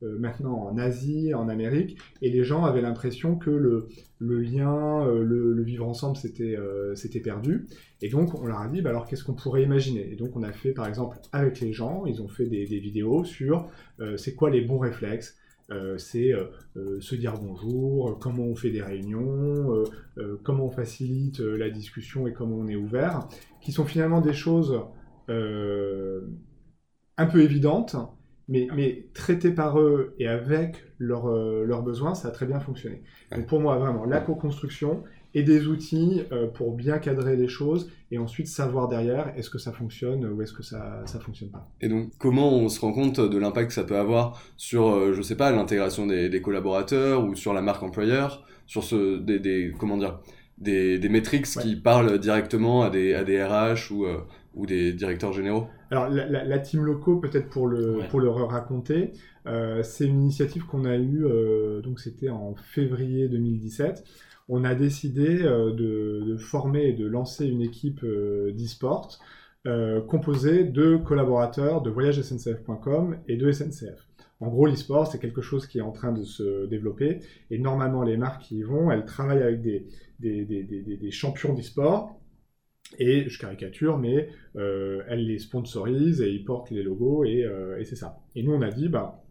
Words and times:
maintenant 0.03 0.55
en 0.55 0.77
Asie, 0.77 1.33
en 1.33 1.49
Amérique, 1.49 1.97
et 2.21 2.31
les 2.31 2.45
gens 2.45 2.65
avaient 2.65 2.83
l'impression 2.83 3.37
que 3.37 3.51
le, 3.51 3.89
le 4.19 4.41
lien, 4.41 5.07
le, 5.07 5.63
vivre 5.63 5.87
ensemble, 5.87 6.17
c'était 6.17 7.21
perdu. 7.21 7.67
Et 8.03 8.09
donc 8.09 8.35
on 8.35 8.47
leur 8.47 8.61
a 8.61 8.69
dit, 8.69 8.83
bah, 8.83 8.91
alors 8.91 9.07
qu'est-ce 9.07 9.25
qu'on 9.25 9.35
pourrait 9.35 9.63
imaginer? 9.63 10.11
Et 10.13 10.17
donc 10.17 10.37
on 10.37 10.43
a 10.43 10.53
fait 10.53 10.73
par 10.73 10.87
exemple 10.87 11.19
avec 11.33 11.61
les 11.61 11.73
gens, 11.73 12.05
ils 12.07 12.21
ont 12.21 12.29
fait 12.29 12.47
des, 12.47 12.65
vidéos 12.65 13.25
sur 13.25 13.69
c'est 14.17 14.35
quoi 14.35 14.51
les 14.51 14.61
bons 14.61 14.79
réflexes, 14.79 15.37
euh, 15.37 15.48
c'est 15.99 16.33
euh, 16.33 16.47
euh, 16.77 17.01
se 17.01 17.15
dire 17.15 17.35
bonjour, 17.35 18.19
comment 18.19 18.45
on 18.45 18.55
fait 18.55 18.71
des 18.71 18.83
réunions, 18.83 19.85
comment 20.43 20.67
on 20.67 20.71
facilite 20.71 21.41
la 21.41 21.71
discussion 21.71 22.27
et 22.27 22.33
comment 22.33 22.57
on 22.57 22.69
est 22.69 22.77
ouvert, 22.77 23.29
qui 23.61 23.73
sont 23.73 23.85
finalement 23.85 24.21
des 24.21 24.33
choses 24.33 24.81
un 25.29 27.27
peu 27.27 27.43
évidentes, 27.43 27.97
mais, 28.49 28.69
mais 28.75 29.11
traitées 29.13 29.51
par 29.51 29.79
eux 29.79 30.15
et 30.19 30.27
avec 30.27 30.85
leurs 30.99 31.83
besoins, 31.83 32.15
ça 32.15 32.29
a 32.29 32.31
très 32.31 32.47
bien 32.47 32.61
fonctionné. 32.61 33.03
Donc 33.31 33.47
pour 33.47 33.61
moi, 33.61 33.77
vraiment, 33.77 34.05
la 34.05 34.21
co-construction 34.21 35.05
et 35.35 35.43
des 35.43 35.67
outils 35.67 36.23
euh, 36.33 36.47
pour 36.47 36.75
bien 36.75 36.99
cadrer 36.99 37.37
les 37.37 37.49
choses 37.49 37.91
et 38.11 38.19
ensuite 38.19 38.49
savoir 38.49 38.89
derrière 38.89 39.33
est-ce 39.37 39.51
que 39.51 39.59
ça 39.59 39.73
fonctionne 39.73 40.25
ou 40.25 40.41
est-ce 40.43 40.53
que 40.53 40.63
ça 40.63 41.03
ça 41.05 41.21
fonctionne 41.21 41.51
pas. 41.51 41.69
Et 41.81 41.89
donc 41.89 42.11
comment 42.19 42.53
on 42.53 42.69
se 42.69 42.81
rend 42.81 42.93
compte 42.93 43.21
de 43.21 43.39
l'impact 43.39 43.69
que 43.69 43.75
ça 43.75 43.85
peut 43.85 43.99
avoir 43.99 44.43
sur 44.57 44.89
euh, 44.89 45.13
je 45.13 45.23
sais 45.23 45.37
pas 45.37 45.51
l'intégration 45.53 46.07
des, 46.07 46.29
des, 46.29 46.41
collaborateurs 46.41 47.25
ou 47.25 47.35
sur 47.35 47.53
la 47.53 47.61
marque 47.61 47.83
employeur, 47.83 48.45
sur 48.67 48.85
ce 48.85 49.19
des, 49.19 49.39
des 49.39 49.73
comment 49.79 49.97
dire 49.97 50.19
des, 50.61 50.99
des 50.99 51.09
métriques 51.09 51.47
qui 51.47 51.77
parlent 51.77 52.19
directement 52.19 52.83
à 52.83 52.91
des, 52.91 53.15
à 53.15 53.25
des 53.25 53.43
RH 53.43 53.93
ou, 53.93 54.07
euh, 54.07 54.19
ou 54.55 54.67
des 54.67 54.93
directeurs 54.93 55.33
généraux? 55.33 55.69
Alors, 55.91 56.09
la, 56.09 56.27
la, 56.29 56.45
la 56.45 56.59
team 56.59 56.85
locaux, 56.85 57.17
peut-être 57.17 57.49
pour 57.49 57.67
le, 57.67 58.01
pour 58.11 58.21
le 58.21 58.29
raconter, 58.29 59.13
euh, 59.47 59.83
c'est 59.83 60.07
une 60.07 60.23
initiative 60.23 60.67
qu'on 60.67 60.85
a 60.85 60.97
eue, 60.97 61.25
euh, 61.25 61.81
donc 61.81 62.01
c'était 62.01 62.29
en 62.29 62.55
février 62.55 63.29
2017 63.29 64.05
on 64.49 64.65
a 64.65 64.75
décidé 64.75 65.43
euh, 65.43 65.73
de, 65.73 66.37
former 66.39 66.89
et 66.89 66.93
de 66.93 67.07
lancer 67.07 67.47
une 67.47 67.63
équipe 67.63 68.03
euh, 68.03 68.53
d'e-sport 68.53 69.19
euh, 69.67 70.01
composée 70.01 70.65
de 70.65 70.97
collaborateurs 70.97 71.83
de 71.83 71.91
voyagesncf.com 71.91 73.19
et 73.29 73.37
de 73.37 73.53
SNCF. 73.53 74.09
En 74.41 74.49
gros, 74.49 74.67
l'e-sport, 74.67 75.09
c'est 75.09 75.19
quelque 75.19 75.43
chose 75.43 75.67
qui 75.67 75.79
est 75.79 75.83
en 75.83 75.91
train 75.91 76.13
de 76.13 76.23
se 76.23 76.67
développer. 76.67 77.21
Et 77.51 77.59
normalement, 77.59 78.05
les 78.05 78.17
marques 78.17 78.43
qui 78.43 78.59
y 78.59 78.63
vont, 78.63 78.91
elles 78.91 79.05
travaillent 79.05 79.43
avec 79.43 79.61
des, 79.61 79.87
des, 80.21 80.45
des, 80.45 80.63
des, 80.63 80.97
des 80.97 81.11
champions 81.11 81.55
d'e-sport. 81.55 82.15
Et 82.99 83.29
je 83.29 83.39
caricature, 83.39 83.99
mais 83.99 84.31
elles 84.55 85.27
les 85.27 85.39
sponsorisent 85.39 86.23
et 86.23 86.31
ils 86.31 86.45
portent 86.45 86.71
les 86.71 86.83
logos 86.83 87.25
et, 87.25 87.47
et 87.79 87.85
c'est 87.85 87.97
ça. 87.97 88.21
Et 88.37 88.43
nous, 88.45 88.53
on 88.53 88.63
a 88.63 88.71
dit, 88.71 88.89
bah, 88.89 89.23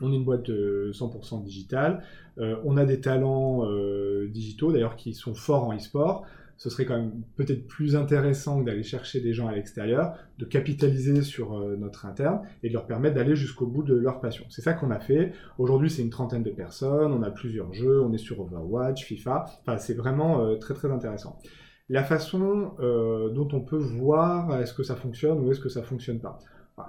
on 0.00 0.12
est 0.12 0.16
une 0.16 0.24
boîte 0.24 0.46
de 0.46 0.90
100% 0.92 1.42
digitale. 1.42 2.02
Euh, 2.38 2.56
on 2.64 2.76
a 2.76 2.84
des 2.84 3.00
talents 3.00 3.68
euh, 3.68 4.28
digitaux, 4.28 4.72
d'ailleurs, 4.72 4.96
qui 4.96 5.14
sont 5.14 5.34
forts 5.34 5.64
en 5.64 5.76
e-sport. 5.76 6.26
Ce 6.58 6.70
serait 6.70 6.86
quand 6.86 6.96
même 6.96 7.22
peut-être 7.36 7.68
plus 7.68 7.94
intéressant 7.94 8.62
d'aller 8.62 8.82
chercher 8.82 9.20
des 9.20 9.32
gens 9.32 9.46
à 9.46 9.54
l'extérieur, 9.54 10.16
de 10.38 10.44
capitaliser 10.44 11.22
sur 11.22 11.56
euh, 11.56 11.76
notre 11.76 12.04
interne 12.04 12.40
et 12.64 12.68
de 12.68 12.74
leur 12.74 12.86
permettre 12.86 13.14
d'aller 13.14 13.36
jusqu'au 13.36 13.66
bout 13.66 13.84
de 13.84 13.94
leur 13.94 14.20
passion. 14.20 14.44
C'est 14.48 14.62
ça 14.62 14.72
qu'on 14.72 14.90
a 14.90 14.98
fait. 14.98 15.32
Aujourd'hui, 15.58 15.88
c'est 15.88 16.02
une 16.02 16.10
trentaine 16.10 16.42
de 16.42 16.50
personnes, 16.50 17.12
on 17.12 17.22
a 17.22 17.30
plusieurs 17.30 17.72
jeux, 17.72 18.02
on 18.02 18.12
est 18.12 18.18
sur 18.18 18.40
Overwatch, 18.40 19.04
FIFA. 19.04 19.44
Enfin, 19.60 19.78
c'est 19.78 19.94
vraiment 19.94 20.44
euh, 20.44 20.56
très 20.56 20.74
très 20.74 20.90
intéressant. 20.90 21.38
La 21.88 22.02
façon 22.02 22.72
euh, 22.80 23.30
dont 23.30 23.48
on 23.52 23.60
peut 23.60 23.78
voir 23.78 24.60
est-ce 24.60 24.74
que 24.74 24.82
ça 24.82 24.96
fonctionne 24.96 25.38
ou 25.38 25.52
est-ce 25.52 25.60
que 25.60 25.70
ça 25.70 25.82
fonctionne 25.82 26.18
pas? 26.20 26.38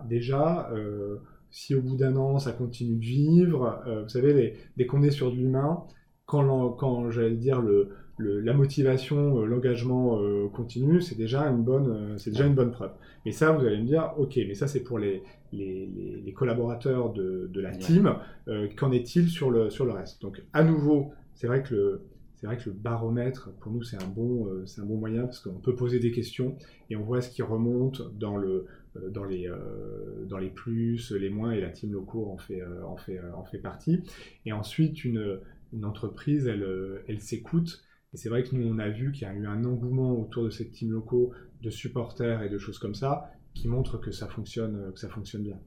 Déjà, 0.08 0.70
euh, 0.74 1.18
si 1.51 1.75
au 1.75 1.82
bout 1.82 1.96
d'un 1.98 2.15
an 2.15 2.39
ça 2.39 2.51
continue 2.51 2.96
de 2.96 3.01
vivre, 3.06 3.82
euh, 3.88 4.03
vous 4.03 4.10
savez, 4.10 4.34
les, 4.34 4.53
dès 4.77 4.86
qu'on 4.86 5.03
est 5.03 5.12
sur 5.12 5.32
de 5.32 5.36
l'humain, 5.38 5.84
quand, 6.25 6.70
quand 6.72 7.10
j'allais 7.10 7.36
dire 7.36 7.62
le, 7.62 7.89
le- 8.18 8.39
la 8.41 8.53
motivation, 8.53 9.39
euh, 9.39 9.46
l'engagement 9.46 10.20
euh, 10.22 10.48
continue, 10.50 11.01
c'est 11.01 11.15
déjà 11.18 11.44
une 11.48 11.63
bonne, 11.63 12.18
c'est 12.18 12.32
déjà 12.32 12.46
une 12.46 12.56
bonne 12.56 12.72
preuve. 12.72 12.91
Mais 13.25 13.32
ça, 13.32 13.51
vous 13.51 13.65
allez 13.65 13.79
me 13.79 13.86
dire, 13.86 14.13
ok, 14.18 14.36
mais 14.48 14.53
ça 14.53 14.68
c'est 14.68 14.82
pour 14.84 15.00
les, 15.00 15.24
les, 15.51 16.34
collaborateurs 16.34 17.12
de, 17.13 17.50
de 17.51 17.62
la 17.62 17.72
team. 17.75 18.15
Euh, 18.48 18.68
qu'en 18.77 18.91
est-il 18.91 19.27
sur 19.29 19.50
le, 19.51 19.70
sur 19.70 19.86
le 19.86 19.91
reste? 19.91 20.22
Donc, 20.22 20.41
à 20.53 20.63
nouveau, 20.63 21.12
c'est 21.34 21.48
vrai 21.48 21.63
que 21.63 21.74
le, 21.74 22.01
c'est 22.36 22.48
vrai 22.48 22.58
que 22.58 22.70
le 22.70 22.75
baromètre, 22.75 23.51
pour 23.60 23.72
nous, 23.72 23.84
c'est 23.84 24.01
un 24.01 24.08
bon, 24.08 24.48
euh, 24.48 24.65
c'est 24.65 24.82
un 24.82 24.86
bon 24.86 24.98
moyen 24.98 25.24
parce 25.24 25.39
qu'on 25.39 25.60
peut 25.60 25.75
poser 25.75 26.00
des 26.00 26.12
questions 26.12 26.56
et 26.89 26.96
on 26.96 27.03
voit 27.03 27.22
ce 27.22 27.29
qui 27.29 27.41
remonte 27.41 28.01
dans 28.18 28.38
le, 28.38 28.65
dans 28.96 29.24
les, 29.24 29.48
euh, 29.48 30.25
dans 30.25 30.38
les 30.38 30.50
plus, 30.50 31.12
les 31.12 31.29
moins 31.29 31.51
et 31.51 31.62
la 31.62 31.69
team 31.69 31.91
locaux 31.91 32.29
en 32.31 32.38
fait, 32.38 32.62
euh, 32.62 32.84
en 32.84 32.98
fait, 32.98 33.17
euh, 33.17 33.34
en 33.34 33.43
fait 33.43 33.60
partie. 33.60 34.01
Et 34.46 34.53
ensuite, 34.53 35.03
une, 35.03 35.39
entreprise, 35.84 36.48
elle, 36.48 36.63
euh, 36.63 37.03
elle 37.08 37.19
s'écoute. 37.19 37.84
Et 38.13 38.17
c'est 38.17 38.29
vrai 38.29 38.43
que 38.43 38.55
nous, 38.55 38.67
on 38.67 38.79
a 38.79 38.89
vu 38.89 39.12
qu'il 39.12 39.24
y 39.24 39.25
a 39.25 39.34
eu 39.34 39.46
un 39.46 39.63
engouement 39.65 40.19
autour 40.19 40.43
de 40.43 40.50
cette 40.50 40.72
team 40.72 40.91
locaux, 40.91 41.31
de 41.62 41.69
supporters 41.69 42.41
et 42.41 42.50
de 42.50 42.58
choses 42.58 42.79
comme 42.79 42.96
ça, 42.96 43.31
qui 43.53 43.67
montrent 43.67 43.98
que 43.98 44.12
ça 44.12 44.27
fonctionne, 44.27 44.75
euh, 44.75 44.91
que 44.91 45.00
ça 45.00 45.10
fonctionne 45.10 45.43
bien. 45.43 45.60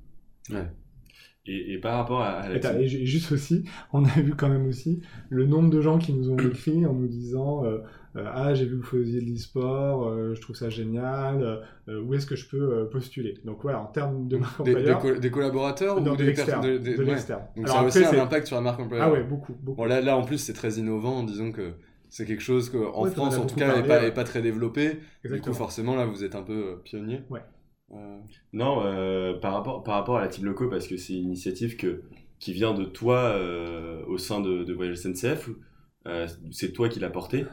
Et, 1.44 1.72
et 1.72 1.78
par 1.78 1.96
rapport 1.98 2.20
à, 2.20 2.28
à 2.40 2.48
la 2.48 2.54
Attends, 2.56 2.78
et 2.78 2.86
ju- 2.86 3.04
juste 3.04 3.32
aussi, 3.32 3.64
on 3.92 4.04
a 4.04 4.20
vu 4.20 4.34
quand 4.36 4.48
même 4.48 4.66
aussi 4.66 5.00
le 5.28 5.44
nombre 5.44 5.70
de 5.70 5.80
gens 5.80 5.98
qui 5.98 6.12
nous 6.12 6.30
ont 6.30 6.36
écrit 6.38 6.86
en 6.86 6.92
nous 6.94 7.08
disant 7.08 7.64
euh, 7.64 7.78
euh, 8.16 8.24
Ah, 8.32 8.54
j'ai 8.54 8.64
vu 8.64 8.72
que 8.78 8.84
vous 8.84 8.90
faisiez 9.02 9.20
de 9.20 9.26
l'e-sport, 9.26 10.06
euh, 10.08 10.34
je 10.34 10.40
trouve 10.40 10.54
ça 10.54 10.68
génial, 10.70 11.62
où 11.88 12.14
est-ce 12.14 12.26
que 12.26 12.36
je 12.36 12.48
peux 12.48 12.88
postuler? 12.90 13.34
Donc 13.44 13.58
voilà, 13.62 13.80
en 13.80 13.86
termes 13.86 14.28
de 14.28 14.36
marque 14.36 14.62
Des, 14.62 14.70
des, 14.74 14.76
employeur, 14.92 15.00
co- 15.00 15.14
des 15.20 15.30
collaborateurs 15.32 16.00
non, 16.00 16.12
ou 16.12 16.16
de 16.16 16.18
des 16.18 16.24
l'externe. 16.26 16.62
des- 16.62 16.78
de 16.78 17.02
ouais. 17.02 17.16
Donc 17.16 17.64
Alors 17.64 17.68
ça 17.76 17.80
a 17.80 17.84
aussi 17.86 18.04
un 18.04 18.22
impact 18.22 18.46
sur 18.46 18.56
la 18.56 18.62
marque 18.62 18.78
employeur. 18.80 19.06
Ah 19.08 19.12
ouais, 19.12 19.24
beaucoup, 19.24 19.52
beaucoup. 19.60 19.76
Bon, 19.78 19.84
là, 19.84 20.00
là, 20.00 20.16
en 20.16 20.22
plus, 20.22 20.38
c'est 20.38 20.52
très 20.52 20.74
innovant. 20.74 21.24
Disons 21.24 21.50
que 21.50 21.72
c'est 22.08 22.24
quelque 22.26 22.42
chose 22.42 22.70
qu'en 22.70 23.02
Ouais, 23.02 23.10
France, 23.10 23.36
en 23.38 23.46
tout 23.46 23.56
cas, 23.56 23.74
n'est 23.80 23.86
pas, 23.88 24.00
ouais. 24.02 24.12
pas 24.12 24.24
très 24.24 24.42
développé. 24.42 24.90
Du 24.90 24.94
coup, 24.94 25.00
Exactement. 25.24 25.54
forcément, 25.56 25.96
là, 25.96 26.06
vous 26.06 26.22
êtes 26.22 26.34
un 26.36 26.42
peu 26.42 26.80
pionnier. 26.84 27.22
Ouais. 27.30 27.40
Non, 28.52 28.84
euh, 28.84 29.34
par, 29.34 29.54
rapport, 29.54 29.82
par 29.82 29.94
rapport 29.94 30.18
à 30.18 30.20
la 30.20 30.28
Team 30.28 30.44
Loco, 30.44 30.68
parce 30.68 30.86
que 30.86 30.96
c'est 30.96 31.14
une 31.14 31.24
initiative 31.24 31.76
que, 31.76 32.02
qui 32.38 32.52
vient 32.52 32.74
de 32.74 32.84
toi 32.84 33.18
euh, 33.18 34.04
au 34.06 34.18
sein 34.18 34.40
de, 34.40 34.64
de 34.64 34.72
Voyage 34.72 34.96
SNCF, 34.96 35.50
euh, 36.06 36.26
c'est 36.50 36.72
toi 36.72 36.88
qui 36.88 37.00
l'as 37.00 37.10
porté. 37.10 37.44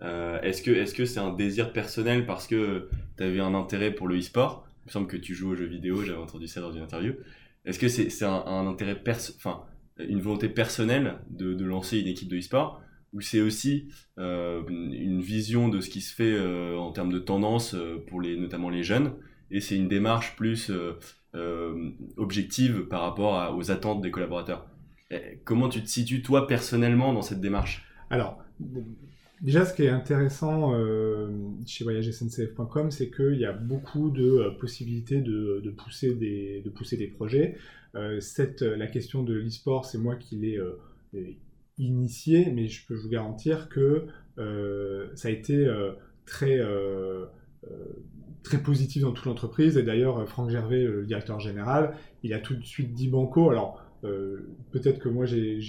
Est-ce 0.00 0.62
que 0.62 0.72
est-ce 0.72 0.94
que 0.94 1.04
c'est 1.04 1.20
un 1.20 1.32
désir 1.32 1.72
personnel 1.72 2.26
parce 2.26 2.48
que 2.48 2.88
tu 3.16 3.22
avais 3.22 3.38
un 3.38 3.54
intérêt 3.54 3.92
pour 3.92 4.08
le 4.08 4.18
e-sport? 4.18 4.66
Il 4.82 4.86
me 4.86 4.90
semble 4.90 5.06
que 5.06 5.16
tu 5.16 5.32
joues 5.32 5.52
aux 5.52 5.54
jeux 5.54 5.66
vidéo, 5.66 6.02
j'avais 6.02 6.18
entendu 6.18 6.48
ça 6.48 6.60
dans 6.60 6.72
une 6.72 6.82
interview. 6.82 7.14
Est-ce 7.64 7.78
que 7.78 7.86
c'est 7.86 8.10
c'est 8.10 8.24
un, 8.24 8.42
un 8.44 8.66
intérêt 8.66 9.00
enfin 9.36 9.62
une 10.00 10.20
volonté 10.20 10.48
personnelle 10.48 11.20
de, 11.30 11.54
de 11.54 11.64
lancer 11.64 12.00
une 12.00 12.08
équipe 12.08 12.28
de 12.28 12.36
e-sport? 12.36 12.82
Ou 13.12 13.20
c'est 13.20 13.40
aussi 13.40 13.92
une 14.16 15.20
vision 15.20 15.68
de 15.68 15.80
ce 15.80 15.88
qui 15.88 16.00
se 16.00 16.12
fait 16.12 16.36
en 16.74 16.90
termes 16.90 17.12
de 17.12 17.20
tendance 17.20 17.76
pour 18.08 18.20
les 18.20 18.36
notamment 18.36 18.70
les 18.70 18.82
jeunes? 18.82 19.12
Et 19.52 19.60
c'est 19.60 19.76
une 19.76 19.88
démarche 19.88 20.34
plus 20.34 20.70
euh, 20.70 20.94
euh, 21.34 21.90
objective 22.16 22.86
par 22.88 23.02
rapport 23.02 23.54
aux 23.56 23.70
attentes 23.70 24.00
des 24.00 24.10
collaborateurs. 24.10 24.66
Eh, 25.10 25.38
Comment 25.44 25.68
tu 25.68 25.82
te 25.82 25.88
situes 25.88 26.22
toi 26.22 26.46
personnellement 26.46 27.12
dans 27.12 27.22
cette 27.22 27.40
démarche? 27.40 27.86
Alors, 28.10 28.42
déjà, 29.42 29.64
ce 29.64 29.74
qui 29.74 29.84
est 29.84 29.90
intéressant 29.90 30.72
euh, 30.74 31.28
chez 31.66 31.84
voyagesncf.com, 31.84 32.90
c'est 32.90 33.10
qu'il 33.10 33.36
y 33.36 33.44
a 33.44 33.52
beaucoup 33.52 34.10
de 34.10 34.56
possibilités 34.58 35.20
de, 35.20 35.62
pousser 35.76 36.14
des, 36.14 37.06
projets. 37.06 37.56
La 37.94 38.86
question 38.86 39.22
de 39.22 39.34
l'e-sport, 39.34 39.84
c'est 39.84 39.98
moi 39.98 40.16
qui 40.16 40.36
l'ai 40.36 40.58
initié, 41.78 42.50
mais 42.50 42.68
je 42.68 42.86
peux 42.86 42.94
vous 42.94 43.08
garantir 43.10 43.68
que 43.68 44.06
ça 45.14 45.28
a 45.28 45.30
été 45.30 45.70
très, 46.24 46.58
très 48.42 48.58
positif 48.58 49.02
dans 49.02 49.12
toute 49.12 49.26
l'entreprise. 49.26 49.76
Et 49.78 49.82
d'ailleurs, 49.82 50.18
euh, 50.18 50.26
Franck 50.26 50.50
Gervais, 50.50 50.84
le 50.84 51.04
directeur 51.04 51.40
général, 51.40 51.92
il 52.22 52.32
a 52.34 52.38
tout 52.38 52.54
de 52.54 52.64
suite 52.64 52.92
dit 52.94 53.08
banco. 53.08 53.50
Alors, 53.50 53.84
euh, 54.04 54.48
peut-être 54.72 54.98
que 54.98 55.08
moi 55.08 55.26
j'ai- 55.26 55.60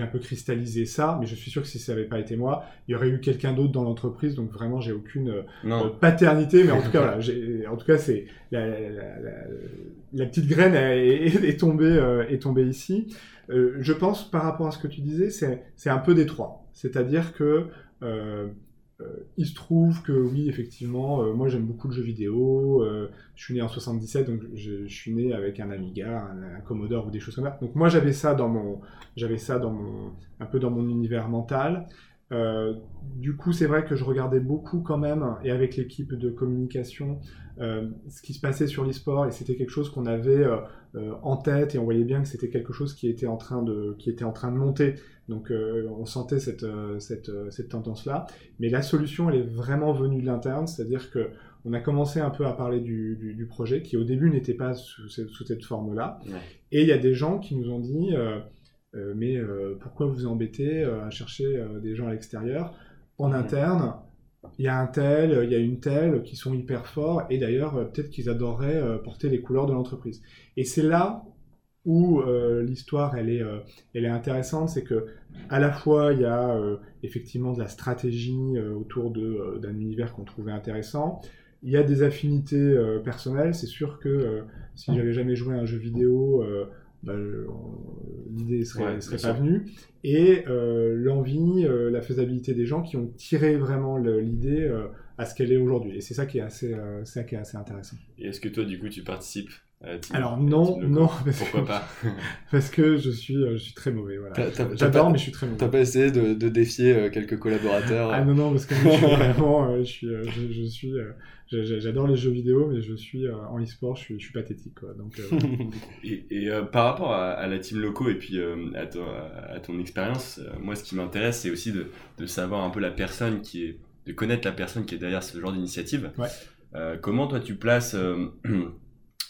un 0.00 0.06
peu 0.06 0.20
cristallisé 0.20 0.86
ça, 0.86 1.18
mais 1.20 1.26
je 1.26 1.34
suis 1.34 1.50
sûr 1.50 1.62
que 1.62 1.66
si 1.68 1.80
ça 1.80 1.92
n'avait 1.92 2.06
pas 2.06 2.20
été 2.20 2.36
moi, 2.36 2.64
il 2.86 2.92
y 2.92 2.94
aurait 2.94 3.08
eu 3.08 3.18
quelqu'un 3.20 3.52
d'autre 3.52 3.72
dans 3.72 3.82
l'entreprise. 3.82 4.36
Donc 4.36 4.52
vraiment, 4.52 4.80
j'ai 4.80 4.92
aucune 4.92 5.28
euh, 5.30 5.42
paternité, 5.90 6.62
mais 6.64 6.70
en 6.70 6.80
tout 6.82 6.90
cas, 6.92 7.18
voilà, 7.18 7.72
en 7.72 7.76
tout 7.76 7.86
cas, 7.86 7.98
c'est 7.98 8.26
la, 8.52 8.66
la- 8.68 8.78
la- 8.90 9.20
la- 9.20 9.46
la 10.12 10.26
petite 10.26 10.46
graine 10.46 10.74
est, 10.74 11.44
est 11.44 11.58
tombée, 11.58 11.84
euh, 11.86 12.24
est 12.28 12.42
tombée 12.42 12.64
ici. 12.66 13.12
Euh, 13.50 13.74
je 13.80 13.92
pense, 13.92 14.30
par 14.30 14.44
rapport 14.44 14.68
à 14.68 14.70
ce 14.70 14.78
que 14.78 14.86
tu 14.86 15.00
disais, 15.00 15.30
c'est 15.30 15.90
un 15.90 15.98
peu 15.98 16.14
des 16.14 16.26
trois. 16.26 16.64
C'est-à-dire 16.72 17.32
que 17.34 17.44
euh, 17.44 17.66
euh, 18.04 18.46
il 19.36 19.46
se 19.46 19.54
trouve 19.54 20.02
que 20.02 20.12
oui, 20.12 20.48
effectivement, 20.48 21.22
euh, 21.22 21.32
moi 21.32 21.48
j'aime 21.48 21.66
beaucoup 21.66 21.88
le 21.88 21.94
jeu 21.94 22.02
vidéo. 22.02 22.82
euh, 22.82 23.08
je 23.34 23.44
suis 23.44 23.54
né 23.54 23.62
en 23.62 23.68
77, 23.68 24.26
donc 24.26 24.40
je, 24.54 24.86
suis 24.86 25.14
né 25.14 25.32
avec 25.32 25.60
un 25.60 25.70
Amiga, 25.70 26.28
un, 26.56 26.60
Commodore 26.60 27.06
ou 27.06 27.10
des 27.10 27.20
choses 27.20 27.34
comme 27.34 27.44
ça. 27.44 27.58
Donc 27.60 27.74
moi 27.74 27.88
j'avais 27.88 28.12
ça 28.12 28.34
dans 28.34 28.48
mon, 28.48 28.80
j'avais 29.16 29.38
ça 29.38 29.58
dans 29.58 29.72
mon, 29.72 30.12
un 30.40 30.46
peu 30.46 30.58
dans 30.58 30.70
mon 30.70 30.88
univers 30.88 31.28
mental. 31.28 31.86
Euh, 32.32 32.74
du 33.16 33.36
coup, 33.36 33.52
c'est 33.52 33.66
vrai 33.66 33.84
que 33.84 33.94
je 33.94 34.04
regardais 34.04 34.40
beaucoup 34.40 34.80
quand 34.80 34.96
même, 34.96 35.36
et 35.44 35.50
avec 35.50 35.76
l'équipe 35.76 36.14
de 36.14 36.30
communication, 36.30 37.20
euh, 37.60 37.90
ce 38.08 38.22
qui 38.22 38.32
se 38.32 38.40
passait 38.40 38.66
sur 38.66 38.84
l'e-sport, 38.84 39.26
et 39.26 39.30
c'était 39.30 39.54
quelque 39.54 39.70
chose 39.70 39.90
qu'on 39.90 40.06
avait 40.06 40.42
euh, 40.42 40.56
euh, 40.94 41.12
en 41.22 41.36
tête, 41.36 41.74
et 41.74 41.78
on 41.78 41.84
voyait 41.84 42.04
bien 42.04 42.22
que 42.22 42.28
c'était 42.28 42.48
quelque 42.48 42.72
chose 42.72 42.94
qui 42.94 43.08
était 43.08 43.26
en 43.26 43.36
train 43.36 43.62
de, 43.62 43.94
qui 43.98 44.08
était 44.08 44.24
en 44.24 44.32
train 44.32 44.50
de 44.50 44.56
monter. 44.56 44.94
Donc, 45.32 45.50
euh, 45.50 45.88
on 46.02 46.06
sentait 46.16 46.40
cette, 46.46 46.62
euh, 46.62 46.98
cette, 46.98 47.28
euh, 47.30 47.50
cette 47.50 47.70
tendance-là. 47.70 48.26
Mais 48.58 48.68
la 48.68 48.82
solution, 48.82 49.30
elle 49.30 49.38
est 49.42 49.48
vraiment 49.62 49.92
venue 49.92 50.20
de 50.20 50.26
l'interne, 50.26 50.66
c'est-à-dire 50.66 51.10
que 51.10 51.30
on 51.64 51.72
a 51.72 51.80
commencé 51.80 52.18
un 52.20 52.30
peu 52.30 52.44
à 52.46 52.52
parler 52.52 52.80
du, 52.80 53.16
du, 53.22 53.34
du 53.34 53.46
projet, 53.46 53.82
qui 53.82 53.96
au 53.96 54.04
début 54.04 54.30
n'était 54.30 54.58
pas 54.64 54.74
sous, 54.74 55.08
cette- 55.08 55.28
sous 55.36 55.44
cette 55.50 55.64
forme-là. 55.64 56.18
Ouais. 56.26 56.32
Et 56.72 56.82
il 56.82 56.88
y 56.88 56.92
a 56.92 56.98
des 57.08 57.14
gens 57.14 57.38
qui 57.38 57.54
nous 57.56 57.68
ont 57.70 57.80
dit, 57.80 58.08
euh, 58.14 58.40
euh, 58.94 59.14
mais 59.16 59.34
pourquoi 59.80 60.06
vous 60.06 60.26
embêtez 60.26 60.84
à 60.84 61.08
chercher 61.10 61.48
des 61.82 61.94
gens 61.96 62.08
à 62.08 62.12
l'extérieur? 62.12 62.64
En 63.16 63.32
interne, 63.32 63.94
il 64.58 64.64
y 64.64 64.68
a 64.68 64.76
un 64.78 64.88
tel, 64.88 65.28
il 65.44 65.50
y 65.50 65.54
a 65.54 65.62
une 65.70 65.78
telle 65.78 66.22
qui 66.24 66.36
sont 66.36 66.52
hyper 66.52 66.82
forts, 66.86 67.22
et 67.30 67.38
d'ailleurs, 67.38 67.72
peut-être 67.92 68.10
qu'ils 68.10 68.28
adoreraient 68.28 68.82
porter 69.02 69.28
les 69.30 69.40
couleurs 69.40 69.66
de 69.66 69.72
l'entreprise. 69.72 70.20
Et 70.58 70.64
c'est 70.64 70.82
là 70.94 71.22
où 71.84 72.20
euh, 72.20 72.62
l'histoire, 72.62 73.16
elle 73.16 73.28
est, 73.28 73.42
euh, 73.42 73.58
elle 73.94 74.04
est 74.04 74.08
intéressante, 74.08 74.68
c'est 74.68 74.84
que 74.84 75.06
à 75.48 75.58
la 75.58 75.72
fois, 75.72 76.12
il 76.12 76.20
y 76.20 76.24
a 76.24 76.54
euh, 76.54 76.76
effectivement 77.02 77.52
de 77.52 77.58
la 77.58 77.68
stratégie 77.68 78.58
autour 78.76 79.10
de, 79.10 79.58
d'un 79.60 79.74
univers 79.74 80.12
qu'on 80.12 80.24
trouvait 80.24 80.52
intéressant. 80.52 81.20
Il 81.62 81.70
y 81.70 81.76
a 81.76 81.82
des 81.82 82.02
affinités 82.02 82.76
personnelles. 83.04 83.54
C'est 83.54 83.66
sûr 83.66 83.98
que 84.00 84.42
si 84.74 84.94
j'avais 84.94 85.12
jamais 85.12 85.36
joué 85.36 85.54
à 85.54 85.60
un 85.60 85.64
jeu 85.64 85.78
vidéo, 85.78 86.44
bah, 87.04 87.14
l'idée 88.30 88.64
serait, 88.64 88.94
Ouais, 88.94 89.00
serait 89.00 89.16
pas 89.16 89.34
sûr. 89.34 89.36
venue. 89.36 89.66
Et 90.02 90.44
l'envie, 90.46 91.64
la 91.68 92.02
faisabilité 92.02 92.52
des 92.52 92.66
gens 92.66 92.82
qui 92.82 92.96
ont 92.96 93.06
tiré 93.16 93.56
vraiment 93.56 93.96
l'idée 93.96 94.70
à 95.18 95.24
ce 95.24 95.34
qu'elle 95.36 95.52
est 95.52 95.56
aujourd'hui. 95.56 95.96
Et 95.96 96.00
c'est 96.00 96.14
ça 96.14 96.26
qui 96.26 96.38
est 96.38 96.42
assez, 96.42 96.76
c'est 97.04 97.12
ça 97.12 97.24
qui 97.24 97.36
est 97.36 97.38
assez 97.38 97.56
intéressant. 97.56 97.96
Et 98.18 98.26
est-ce 98.26 98.40
que 98.40 98.48
toi, 98.48 98.64
du 98.64 98.80
coup, 98.80 98.88
tu 98.88 99.02
participes 99.02 99.50
euh, 99.84 99.98
Alors 100.12 100.38
non, 100.38 100.80
non, 100.80 101.08
parce 101.24 101.38
Pourquoi 101.38 101.62
que, 101.62 101.66
pas? 101.66 101.88
parce 102.50 102.70
que 102.70 102.96
je 102.96 103.10
suis, 103.10 103.36
euh, 103.36 103.52
je 103.52 103.56
suis 103.62 103.74
très 103.74 103.90
mauvais. 103.92 104.16
Voilà. 104.18 104.34
J'adore, 104.74 105.06
pas- 105.06 105.10
mais 105.12 105.18
je 105.18 105.22
suis 105.24 105.32
très 105.32 105.46
mauvais. 105.46 105.58
T'as 105.58 105.68
pas 105.68 105.80
essayé 105.80 106.10
de, 106.10 106.34
de 106.34 106.48
défier 106.48 106.94
euh, 106.94 107.10
quelques 107.10 107.38
collaborateurs 107.38 108.10
Ah 108.12 108.24
non, 108.24 108.34
non, 108.34 108.50
parce 108.52 108.66
que 108.66 108.74
moi, 108.82 108.92
je 108.92 108.98
suis 109.06 109.06
vraiment, 109.16 109.76
je 109.78 109.82
suis, 109.84 110.06
je, 110.08 110.52
je 110.52 110.62
suis, 110.64 110.92
je- 111.50 111.62
je- 111.64 111.80
j'adore 111.80 112.06
les 112.06 112.16
jeux 112.16 112.30
vidéo, 112.30 112.68
mais 112.72 112.80
je 112.80 112.94
suis 112.94 113.28
en 113.28 113.60
e-sport, 113.60 113.96
je 113.96 114.02
suis, 114.02 114.14
je 114.18 114.24
suis 114.24 114.32
pathétique, 114.32 114.74
quoi. 114.78 114.94
Donc, 114.94 115.18
euh. 115.18 115.36
Et, 116.04 116.26
et, 116.30 116.50
euh, 116.50 116.62
par 116.62 116.84
rapport 116.86 117.12
à, 117.12 117.30
à 117.32 117.46
la 117.46 117.58
team 117.58 117.80
loco 117.80 118.08
et 118.08 118.14
puis 118.14 118.38
euh, 118.38 118.56
à, 118.74 118.86
ton, 118.86 119.04
à 119.04 119.60
ton 119.60 119.78
expérience, 119.78 120.38
euh, 120.42 120.50
moi 120.60 120.74
ce 120.76 120.82
qui 120.84 120.94
m'intéresse 120.96 121.40
c'est 121.40 121.50
aussi 121.50 121.70
de, 121.72 121.86
de 122.18 122.26
savoir 122.26 122.64
un 122.64 122.70
peu 122.70 122.80
la 122.80 122.90
personne 122.90 123.40
qui 123.42 123.64
est, 123.64 123.76
de 124.06 124.12
connaître 124.12 124.46
la 124.48 124.52
personne 124.52 124.84
qui 124.84 124.94
est 124.94 124.98
derrière 124.98 125.22
ce 125.22 125.38
genre 125.38 125.52
d'initiative. 125.52 126.10
Ouais. 126.18 126.26
Euh, 126.74 126.96
comment 126.96 127.26
toi 127.28 127.38
tu 127.38 127.54
places 127.54 127.94
euh, 127.94 128.26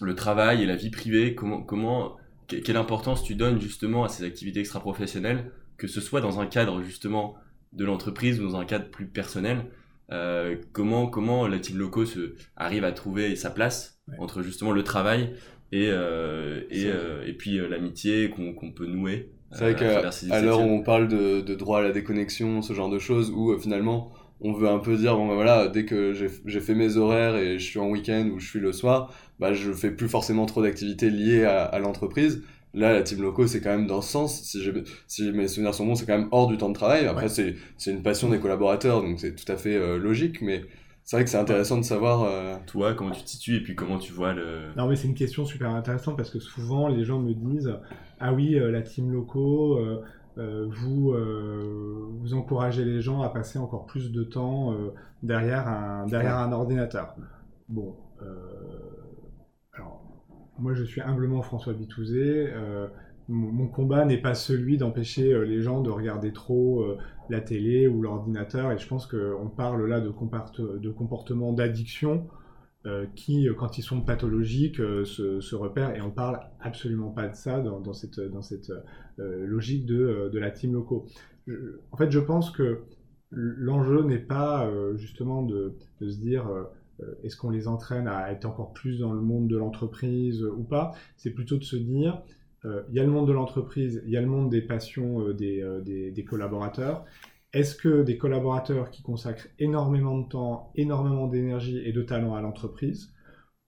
le 0.04 0.14
travail 0.14 0.62
et 0.62 0.66
la 0.66 0.76
vie 0.76 0.90
privée 0.90 1.34
Comment, 1.34 1.62
comment, 1.62 2.16
que- 2.48 2.56
quelle 2.56 2.76
importance 2.76 3.22
tu 3.24 3.34
donnes 3.34 3.60
justement 3.60 4.04
à 4.04 4.08
ces 4.08 4.24
activités 4.24 4.60
extra-professionnelles, 4.60 5.50
que 5.78 5.86
ce 5.86 6.00
soit 6.00 6.20
dans 6.20 6.40
un 6.40 6.46
cadre 6.46 6.82
justement 6.82 7.34
de 7.72 7.84
l'entreprise 7.84 8.40
ou 8.40 8.44
dans 8.48 8.56
un 8.56 8.64
cadre 8.64 8.90
plus 8.90 9.06
personnel 9.06 9.64
euh, 10.10 10.56
comment, 10.72 11.06
comment 11.06 11.46
la 11.46 11.58
team 11.58 11.78
loco 11.78 12.04
se, 12.04 12.34
arrive 12.56 12.84
à 12.84 12.92
trouver 12.92 13.34
sa 13.36 13.50
place 13.50 13.98
Ouais. 14.08 14.16
entre 14.18 14.42
justement 14.42 14.72
le 14.72 14.82
travail 14.82 15.32
et, 15.70 15.86
euh, 15.90 16.62
et, 16.70 16.86
euh, 16.86 17.24
et 17.24 17.32
puis 17.34 17.56
l'amitié 17.68 18.30
qu'on 18.30 18.72
peut 18.72 18.86
nouer. 18.86 19.30
C'est 19.52 19.72
vrai 19.72 19.76
qu'à 19.76 20.40
l'heure 20.42 20.58
où 20.60 20.64
on 20.64 20.82
parle 20.82 21.06
de, 21.06 21.40
de 21.40 21.54
droit 21.54 21.78
à 21.78 21.82
la 21.82 21.92
déconnexion, 21.92 22.62
ce 22.62 22.72
genre 22.72 22.90
de 22.90 22.98
choses, 22.98 23.30
où 23.30 23.56
finalement 23.58 24.12
on 24.40 24.52
veut 24.52 24.68
un 24.68 24.80
peu 24.80 24.96
dire, 24.96 25.14
bon 25.16 25.28
bah 25.28 25.34
voilà, 25.34 25.68
dès 25.68 25.84
que 25.84 26.12
j'ai 26.12 26.60
fait 26.60 26.74
mes 26.74 26.96
horaires 26.96 27.36
et 27.36 27.60
je 27.60 27.64
suis 27.64 27.78
en 27.78 27.88
week-end 27.88 28.28
ou 28.34 28.40
je 28.40 28.48
suis 28.48 28.58
le 28.58 28.72
soir, 28.72 29.14
bah 29.42 29.52
je 29.52 29.72
fais 29.72 29.90
plus 29.90 30.08
forcément 30.08 30.46
trop 30.46 30.62
d'activités 30.62 31.10
liées 31.10 31.44
à, 31.44 31.64
à 31.64 31.78
l'entreprise. 31.80 32.42
Là, 32.74 32.94
la 32.94 33.02
team 33.02 33.20
loco, 33.20 33.46
c'est 33.46 33.60
quand 33.60 33.70
même 33.76 33.86
dans 33.86 34.00
ce 34.00 34.10
sens. 34.12 34.42
Si, 34.44 34.62
j'ai- 34.62 34.72
si 35.06 35.30
mes 35.32 35.46
souvenirs 35.48 35.74
sont 35.74 35.84
bons, 35.86 35.94
c'est 35.96 36.06
quand 36.06 36.16
même 36.18 36.28
hors 36.32 36.46
du 36.48 36.56
temps 36.56 36.70
de 36.70 36.74
travail. 36.74 37.06
Après, 37.06 37.24
Ouais. 37.24 37.28
c'est 37.28 37.56
c'est 37.76 37.90
une 37.92 38.02
passion 38.02 38.30
des 38.30 38.38
collaborateurs, 38.40 39.02
donc 39.02 39.20
c'est 39.20 39.34
tout 39.34 39.50
à 39.52 39.56
fait 39.58 39.76
euh, 39.76 39.98
logique, 39.98 40.40
mais 40.40 40.62
c'est 41.04 41.16
vrai 41.16 41.24
que 41.24 41.30
c'est 41.30 41.36
intéressant 41.38 41.76
de 41.78 41.82
savoir. 41.84 42.22
euh, 42.22 42.56
Toi, 42.66 42.94
comment 42.94 43.10
tu 43.10 43.22
te 43.24 43.28
situes 43.28 43.56
et 43.56 43.60
puis 43.62 43.74
comment 43.74 43.98
tu 43.98 44.12
vois 44.14 44.32
le. 44.32 44.72
Non, 44.76 44.86
mais 44.88 44.96
c'est 44.96 45.08
une 45.08 45.14
question 45.14 45.44
super 45.44 45.68
intéressante 45.70 46.16
parce 46.16 46.30
que 46.30 46.38
souvent 46.40 46.88
les 46.88 47.04
gens 47.04 47.18
me 47.20 47.34
disent 47.34 47.74
Ah 48.20 48.32
oui, 48.32 48.54
euh, 48.58 48.70
la 48.70 48.80
team 48.82 49.12
loco, 49.12 49.78
euh, 49.78 50.00
euh, 50.38 50.66
vous, 50.70 51.12
euh, 51.12 52.06
vous 52.20 52.32
encouragez 52.34 52.84
les 52.86 53.02
gens 53.02 53.20
à 53.20 53.28
passer 53.28 53.58
encore 53.58 53.84
plus 53.84 54.12
de 54.12 54.22
temps 54.24 54.72
euh, 54.72 54.94
derrière, 55.22 55.68
un, 55.68 56.06
derrière 56.06 56.38
un 56.38 56.52
ordinateur. 56.52 57.14
Bon, 57.68 57.94
euh, 58.22 58.24
moi 60.62 60.74
je 60.74 60.84
suis 60.84 61.00
humblement 61.00 61.42
François 61.42 61.72
Bitouzé. 61.74 62.48
euh, 62.52 62.86
mon, 63.28 63.66
combat 63.68 64.04
n'est 64.04 64.20
pas 64.20 64.34
celui 64.34 64.76
d'empêcher 64.78 65.32
euh, 65.32 65.44
les 65.44 65.60
gens 65.62 65.80
de 65.80 65.90
regarder 65.90 66.32
trop 66.32 66.82
euh, 66.82 66.98
la 67.30 67.40
télé 67.40 67.88
ou 67.88 68.02
l'ordinateur, 68.02 68.72
et 68.72 68.78
je 68.78 68.86
pense 68.86 69.06
qu'on 69.06 69.48
parle 69.48 69.86
là 69.88 70.00
de, 70.00 70.12
de 70.78 70.90
comportements 70.90 71.52
d'addiction 71.52 72.28
qui, 73.14 73.48
quand 73.56 73.78
ils 73.78 73.82
sont 73.82 74.00
pathologiques, 74.00 74.78
se, 74.78 75.40
se 75.40 75.54
repèrent. 75.54 75.94
Et 75.94 76.00
on 76.00 76.10
parle 76.10 76.40
absolument 76.58 77.10
pas 77.10 77.28
de 77.28 77.36
ça 77.36 77.60
dans, 77.60 77.92
cette, 77.92 78.18
logique 79.18 79.86
de, 79.86 80.36
la 80.36 80.50
team 80.50 80.72
loco. 80.72 81.06
Je- 81.46 81.78
en 81.92 81.96
fait, 81.96 82.10
je 82.10 82.18
pense 82.18 82.50
que 82.50 82.80
l'enjeu 83.30 84.02
n'est 84.02 84.18
pas 84.18 84.68
justement 84.96 85.44
de, 85.44 85.76
se 86.00 86.18
dire 86.18 86.50
est-ce 87.22 87.36
qu'on 87.36 87.50
les 87.50 87.68
entraîne 87.68 88.08
à 88.08 88.32
être 88.32 88.44
encore 88.44 88.72
plus 88.72 89.00
dans 89.00 89.12
le 89.12 89.20
monde 89.20 89.48
de 89.48 89.56
l'entreprise 89.56 90.42
euh, 90.42 90.50
ou 90.50 90.62
pas. 90.62 90.92
C'est 91.16 91.30
plutôt 91.30 91.56
de 91.56 91.64
se 91.64 91.76
dire 91.76 92.22
euh, 92.64 92.82
il 92.90 92.94
y 92.94 93.00
a 93.00 93.04
le 93.04 93.10
monde 93.10 93.26
de 93.26 93.32
l'entreprise, 93.32 94.02
il 94.06 94.12
y 94.12 94.16
a 94.16 94.20
le 94.20 94.26
monde 94.26 94.50
des 94.50 94.62
passions 94.62 95.20
euh, 95.20 95.36
euh, 95.42 95.80
des 95.80 96.24
collaborateurs. 96.24 97.04
Est-ce 97.52 97.74
que 97.74 98.02
des 98.02 98.16
collaborateurs 98.16 98.90
qui 98.90 99.02
consacrent 99.02 99.48
énormément 99.58 100.18
de 100.18 100.28
temps, 100.28 100.72
énormément 100.74 101.26
d'énergie 101.26 101.78
et 101.84 101.92
de 101.92 102.02
talent 102.02 102.34
à 102.34 102.40
l'entreprise, 102.40 103.12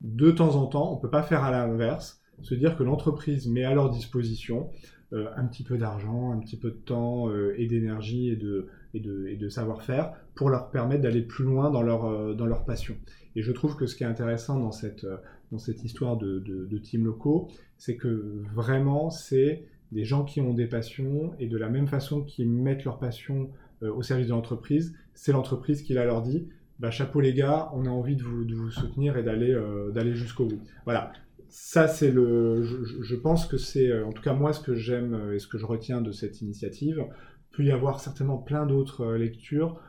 de 0.01 0.31
temps 0.31 0.57
en 0.57 0.67
temps, 0.67 0.93
on 0.93 0.97
ne 0.97 1.01
peut 1.01 1.11
pas 1.11 1.23
faire 1.23 1.45
à 1.45 1.51
l'inverse, 1.51 2.23
se 2.43 2.55
dire 2.55 2.77
que 2.77 2.83
l'entreprise 2.83 3.47
met 3.49 3.65
à 3.65 3.75
leur 3.75 3.91
disposition 3.91 4.71
euh, 5.15 5.27
un 5.37 5.47
petit 5.47 5.63
peu 5.63 5.79
d'argent, 5.79 6.33
un 6.33 6.39
petit 6.39 6.57
peu 6.57 6.71
de 6.71 6.77
temps 6.77 7.29
euh, 7.29 7.55
et 7.57 7.67
d'énergie 7.67 8.31
et 8.31 8.37
de, 8.37 8.67
et 8.95 9.01
de, 9.01 9.29
et 9.29 9.37
de 9.37 9.49
savoir-faire 9.49 10.13
pour 10.35 10.51
leur 10.51 10.71
permettre 10.71 11.03
d'aller 11.03 11.23
plus 11.23 11.45
loin 11.45 11.71
dans 11.71 11.83
leur, 11.83 12.07
euh, 12.07 12.35
dans 12.35 12.47
leur 12.47 12.65
passion. 12.65 12.97
Et 13.37 13.43
je 13.43 13.53
trouve 13.53 13.77
que 13.77 13.87
ce 13.87 13.95
qui 13.95 14.03
est 14.03 14.07
intéressant 14.07 14.59
dans 14.59 14.73
cette, 14.73 15.07
dans 15.53 15.59
cette 15.59 15.85
histoire 15.85 16.17
de, 16.17 16.41
de, 16.41 16.65
de 16.65 16.79
team 16.79 17.05
locaux, 17.05 17.49
c'est 17.77 17.97
que 17.97 18.43
vraiment, 18.55 19.11
c'est 19.11 19.65
des 19.93 20.05
gens 20.05 20.25
qui 20.25 20.41
ont 20.41 20.53
des 20.53 20.67
passions 20.67 21.33
et 21.39 21.47
de 21.47 21.57
la 21.57 21.69
même 21.69 21.87
façon 21.87 22.23
qu'ils 22.23 22.49
mettent 22.49 22.85
leur 22.85 22.99
passion 22.99 23.51
au 23.83 24.03
service 24.03 24.29
de 24.29 24.33
l'entreprise, 24.33 24.97
c'est 25.15 25.33
l'entreprise 25.33 25.83
qui 25.83 25.95
leur 25.95 26.23
dit 26.23 26.49
bah, 26.79 26.91
chapeau 26.91 27.21
les 27.21 27.35
gars, 27.35 27.71
on 27.75 27.87
a 27.87 27.91
envie 27.91 28.17
de 28.17 28.23
vous, 28.23 28.45
de 28.45 28.55
vous 28.55 28.71
soutenir 28.71 29.17
et 29.17 29.23
d'aller 29.23 29.57
d'aller 29.93 30.15
jusqu'au 30.15 30.47
bout. 30.47 30.61
Voilà. 30.85 31.13
Ça, 31.57 31.87
c'est 31.87 32.11
le. 32.11 32.65
Je, 32.65 33.15
pense 33.15 33.47
que 33.47 33.59
c'est, 33.59 33.87
euh, 33.89 34.05
en 34.05 34.13
tout 34.13 34.23
cas 34.23 34.33
moi, 34.33 34.53
ce 34.53 34.59
que 34.59 34.75
j'aime 34.75 35.15
euh, 35.15 35.37
et 35.37 35.39
ce 35.39 35.47
que 35.47 35.57
je 35.57 35.65
retiens 35.65 36.01
de 36.01 36.11
cette 36.11 36.41
initiative. 36.41 37.07
Il 37.53 37.57
peut 37.57 37.63
y 37.63 37.71
avoir 37.71 38.01
certainement 38.01 38.39
plein 38.39 38.67
d'autres 38.67 39.03
euh, 39.03 39.19
lectures, 39.19 39.81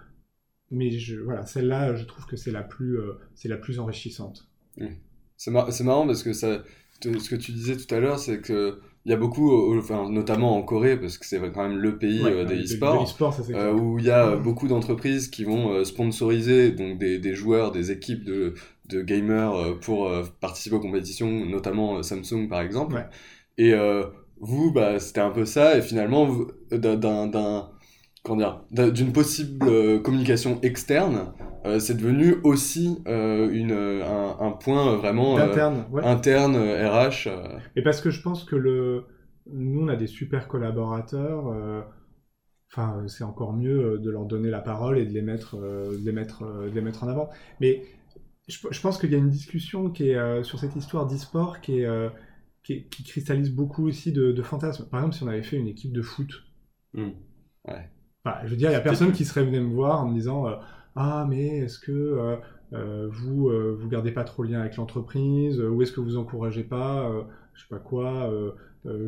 mais 0.70 0.92
je, 0.92 1.20
voilà, 1.20 1.48
celle-là, 1.48 1.96
je 1.96 2.06
trouve 2.06 2.28
que 2.28 2.36
c'est 2.36 2.52
la 2.52 2.62
plus, 2.62 3.00
euh, 3.00 3.14
c'est 3.34 3.50
la 3.50 3.58
plus 3.58 3.80
enrichissante. 3.80 4.48
C'est 5.38 5.50
mar- 5.50 5.74
c'est 5.74 5.84
marrant 5.84 6.06
parce 6.06 6.22
que 6.22 6.34
ça, 6.34 6.64
te- 7.02 7.18
ce 7.18 7.32
que 7.32 7.36
tu 7.36 7.52
disais 7.52 7.76
tout 7.76 7.96
à 7.96 8.00
l'heure, 8.00 8.20
c'est 8.20 8.42
que 8.42 8.80
il 9.06 9.10
y 9.10 9.14
a 9.16 9.18
beaucoup, 9.18 9.52
euh, 9.74 9.80
enfin, 9.80 10.08
notamment 10.12 10.56
en 10.56 10.62
Corée, 10.62 11.00
parce 11.00 11.18
que 11.18 11.26
c'est 11.26 11.40
quand 11.52 11.68
même 11.68 11.80
le 11.80 11.98
pays 11.98 12.22
Ouais, 12.24 12.32
euh, 12.32 12.46
des 12.46 12.58
de- 12.58 12.62
de- 12.62 12.64
e-sports, 12.64 13.38
de 13.48 13.72
où 13.74 13.98
il 13.98 14.06
y 14.06 14.12
a 14.12 14.36
beaucoup 14.36 14.68
d'entreprises 14.68 15.30
qui 15.30 15.46
vont 15.46 15.84
sponsoriser 15.84 16.72
donc 16.74 17.00
des, 17.00 17.18
des 17.18 17.34
joueurs, 17.34 17.72
des 17.72 17.90
équipes 17.90 18.24
de, 18.24 18.54
de 18.90 19.02
gamers 19.02 19.54
euh, 19.54 19.76
pour 19.80 20.08
euh, 20.08 20.24
participer 20.42 20.76
aux 20.76 20.80
compétitions, 20.80 21.46
notamment 21.46 21.98
euh, 21.98 22.04
Samsung 22.04 22.48
par 22.50 22.62
exemple. 22.62 22.96
Ouais. 22.96 23.06
Et 23.58 23.74
vous, 24.42 24.72
bah, 24.72 25.00
c'était 25.00 25.22
un 25.22 25.32
peu 25.32 25.46
ça, 25.46 25.78
et 25.78 25.82
finalement, 25.82 26.28
d'un- 26.72 27.28
d'une 28.92 29.14
possible 29.14 30.02
communication 30.02 30.60
externe, 30.62 31.34
euh, 31.66 31.80
c'est 31.80 31.96
devenu 31.96 32.36
aussi 32.44 32.98
euh, 33.08 33.50
une, 33.52 33.72
un, 33.72 34.38
un 34.40 34.52
point 34.52 34.96
vraiment 34.98 35.38
euh, 35.38 35.54
ouais. 35.92 36.04
interne 36.04 36.56
euh, 36.56 36.90
RH. 36.90 37.30
Et 37.76 37.84
parce 37.84 38.02
que 38.02 38.10
je 38.10 38.22
pense 38.22 38.44
que 38.44 38.56
le... 38.56 39.06
nous, 39.52 39.84
on 39.84 39.88
a 39.88 39.96
des 39.96 40.08
super 40.08 40.48
collaborateurs. 40.48 41.46
Enfin, 42.72 43.04
c'est 43.08 43.24
encore 43.24 43.54
mieux 43.54 44.00
de 44.00 44.10
leur 44.10 44.26
donner 44.26 44.50
la 44.50 44.60
parole 44.60 45.00
et 45.00 45.06
de 45.06 45.12
les 45.12 45.22
mettre, 45.22 45.56
de 45.58 45.98
les 46.04 46.12
mettre, 46.12 46.44
de 46.44 46.70
les 46.70 46.82
mettre 46.82 47.04
en 47.04 47.08
avant. 47.08 47.30
Mais 47.62 47.84
je, 48.48 48.60
je 48.72 48.82
pense 48.82 48.98
qu'il 48.98 49.12
y 49.12 49.16
a 49.16 49.18
une 49.18 49.30
discussion 49.30 49.90
qui 49.92 50.10
est 50.10 50.16
euh, 50.16 50.44
sur 50.44 50.60
cette 50.60 50.76
histoire 50.76 51.08
d'e-sport 51.08 51.62
qui, 51.62 51.80
est, 51.80 51.86
euh, 51.86 52.10
qui, 52.64 52.74
est- 52.74 52.90
qui 52.90 53.04
cristallise 53.04 53.52
beaucoup 53.52 53.88
aussi 53.88 54.12
de, 54.12 54.32
de 54.32 54.44
fantasmes. 54.44 54.88
Par 54.90 55.00
exemple, 55.02 55.16
si 55.16 55.24
on 55.24 55.28
avait 55.28 55.44
fait 55.44 55.58
une 55.58 55.68
équipe 55.68 55.94
de 55.94 56.02
foot, 56.02 56.32
Hmm. 56.94 57.12
Je 58.44 58.50
veux 58.50 58.56
dire, 58.56 58.70
il 58.70 58.74
y 58.74 58.76
a 58.76 58.82
personne 58.82 59.12
qui 59.12 59.26
serait 59.26 59.44
venu 59.46 59.60
me 59.60 59.74
voir 59.74 60.02
en 60.02 60.08
me 60.10 60.14
disant 60.14 60.48
euh, 60.48 60.56
Ah, 60.96 61.26
mais 61.30 61.60
est-ce 61.60 61.80
que 61.80 62.38
vous 62.72 63.50
vous 63.80 63.88
gardez 63.88 64.12
pas 64.12 64.24
trop 64.24 64.44
le 64.44 64.50
lien 64.50 64.60
avec 64.62 64.76
l'entreprise 64.78 65.60
Ou 65.62 65.82
est-ce 65.82 65.92
que 65.92 66.02
vous 66.02 66.18
encouragez 66.18 66.64
pas, 66.64 67.10
je 67.54 67.62
sais 67.62 67.68
pas 67.70 67.80
quoi, 67.80 68.32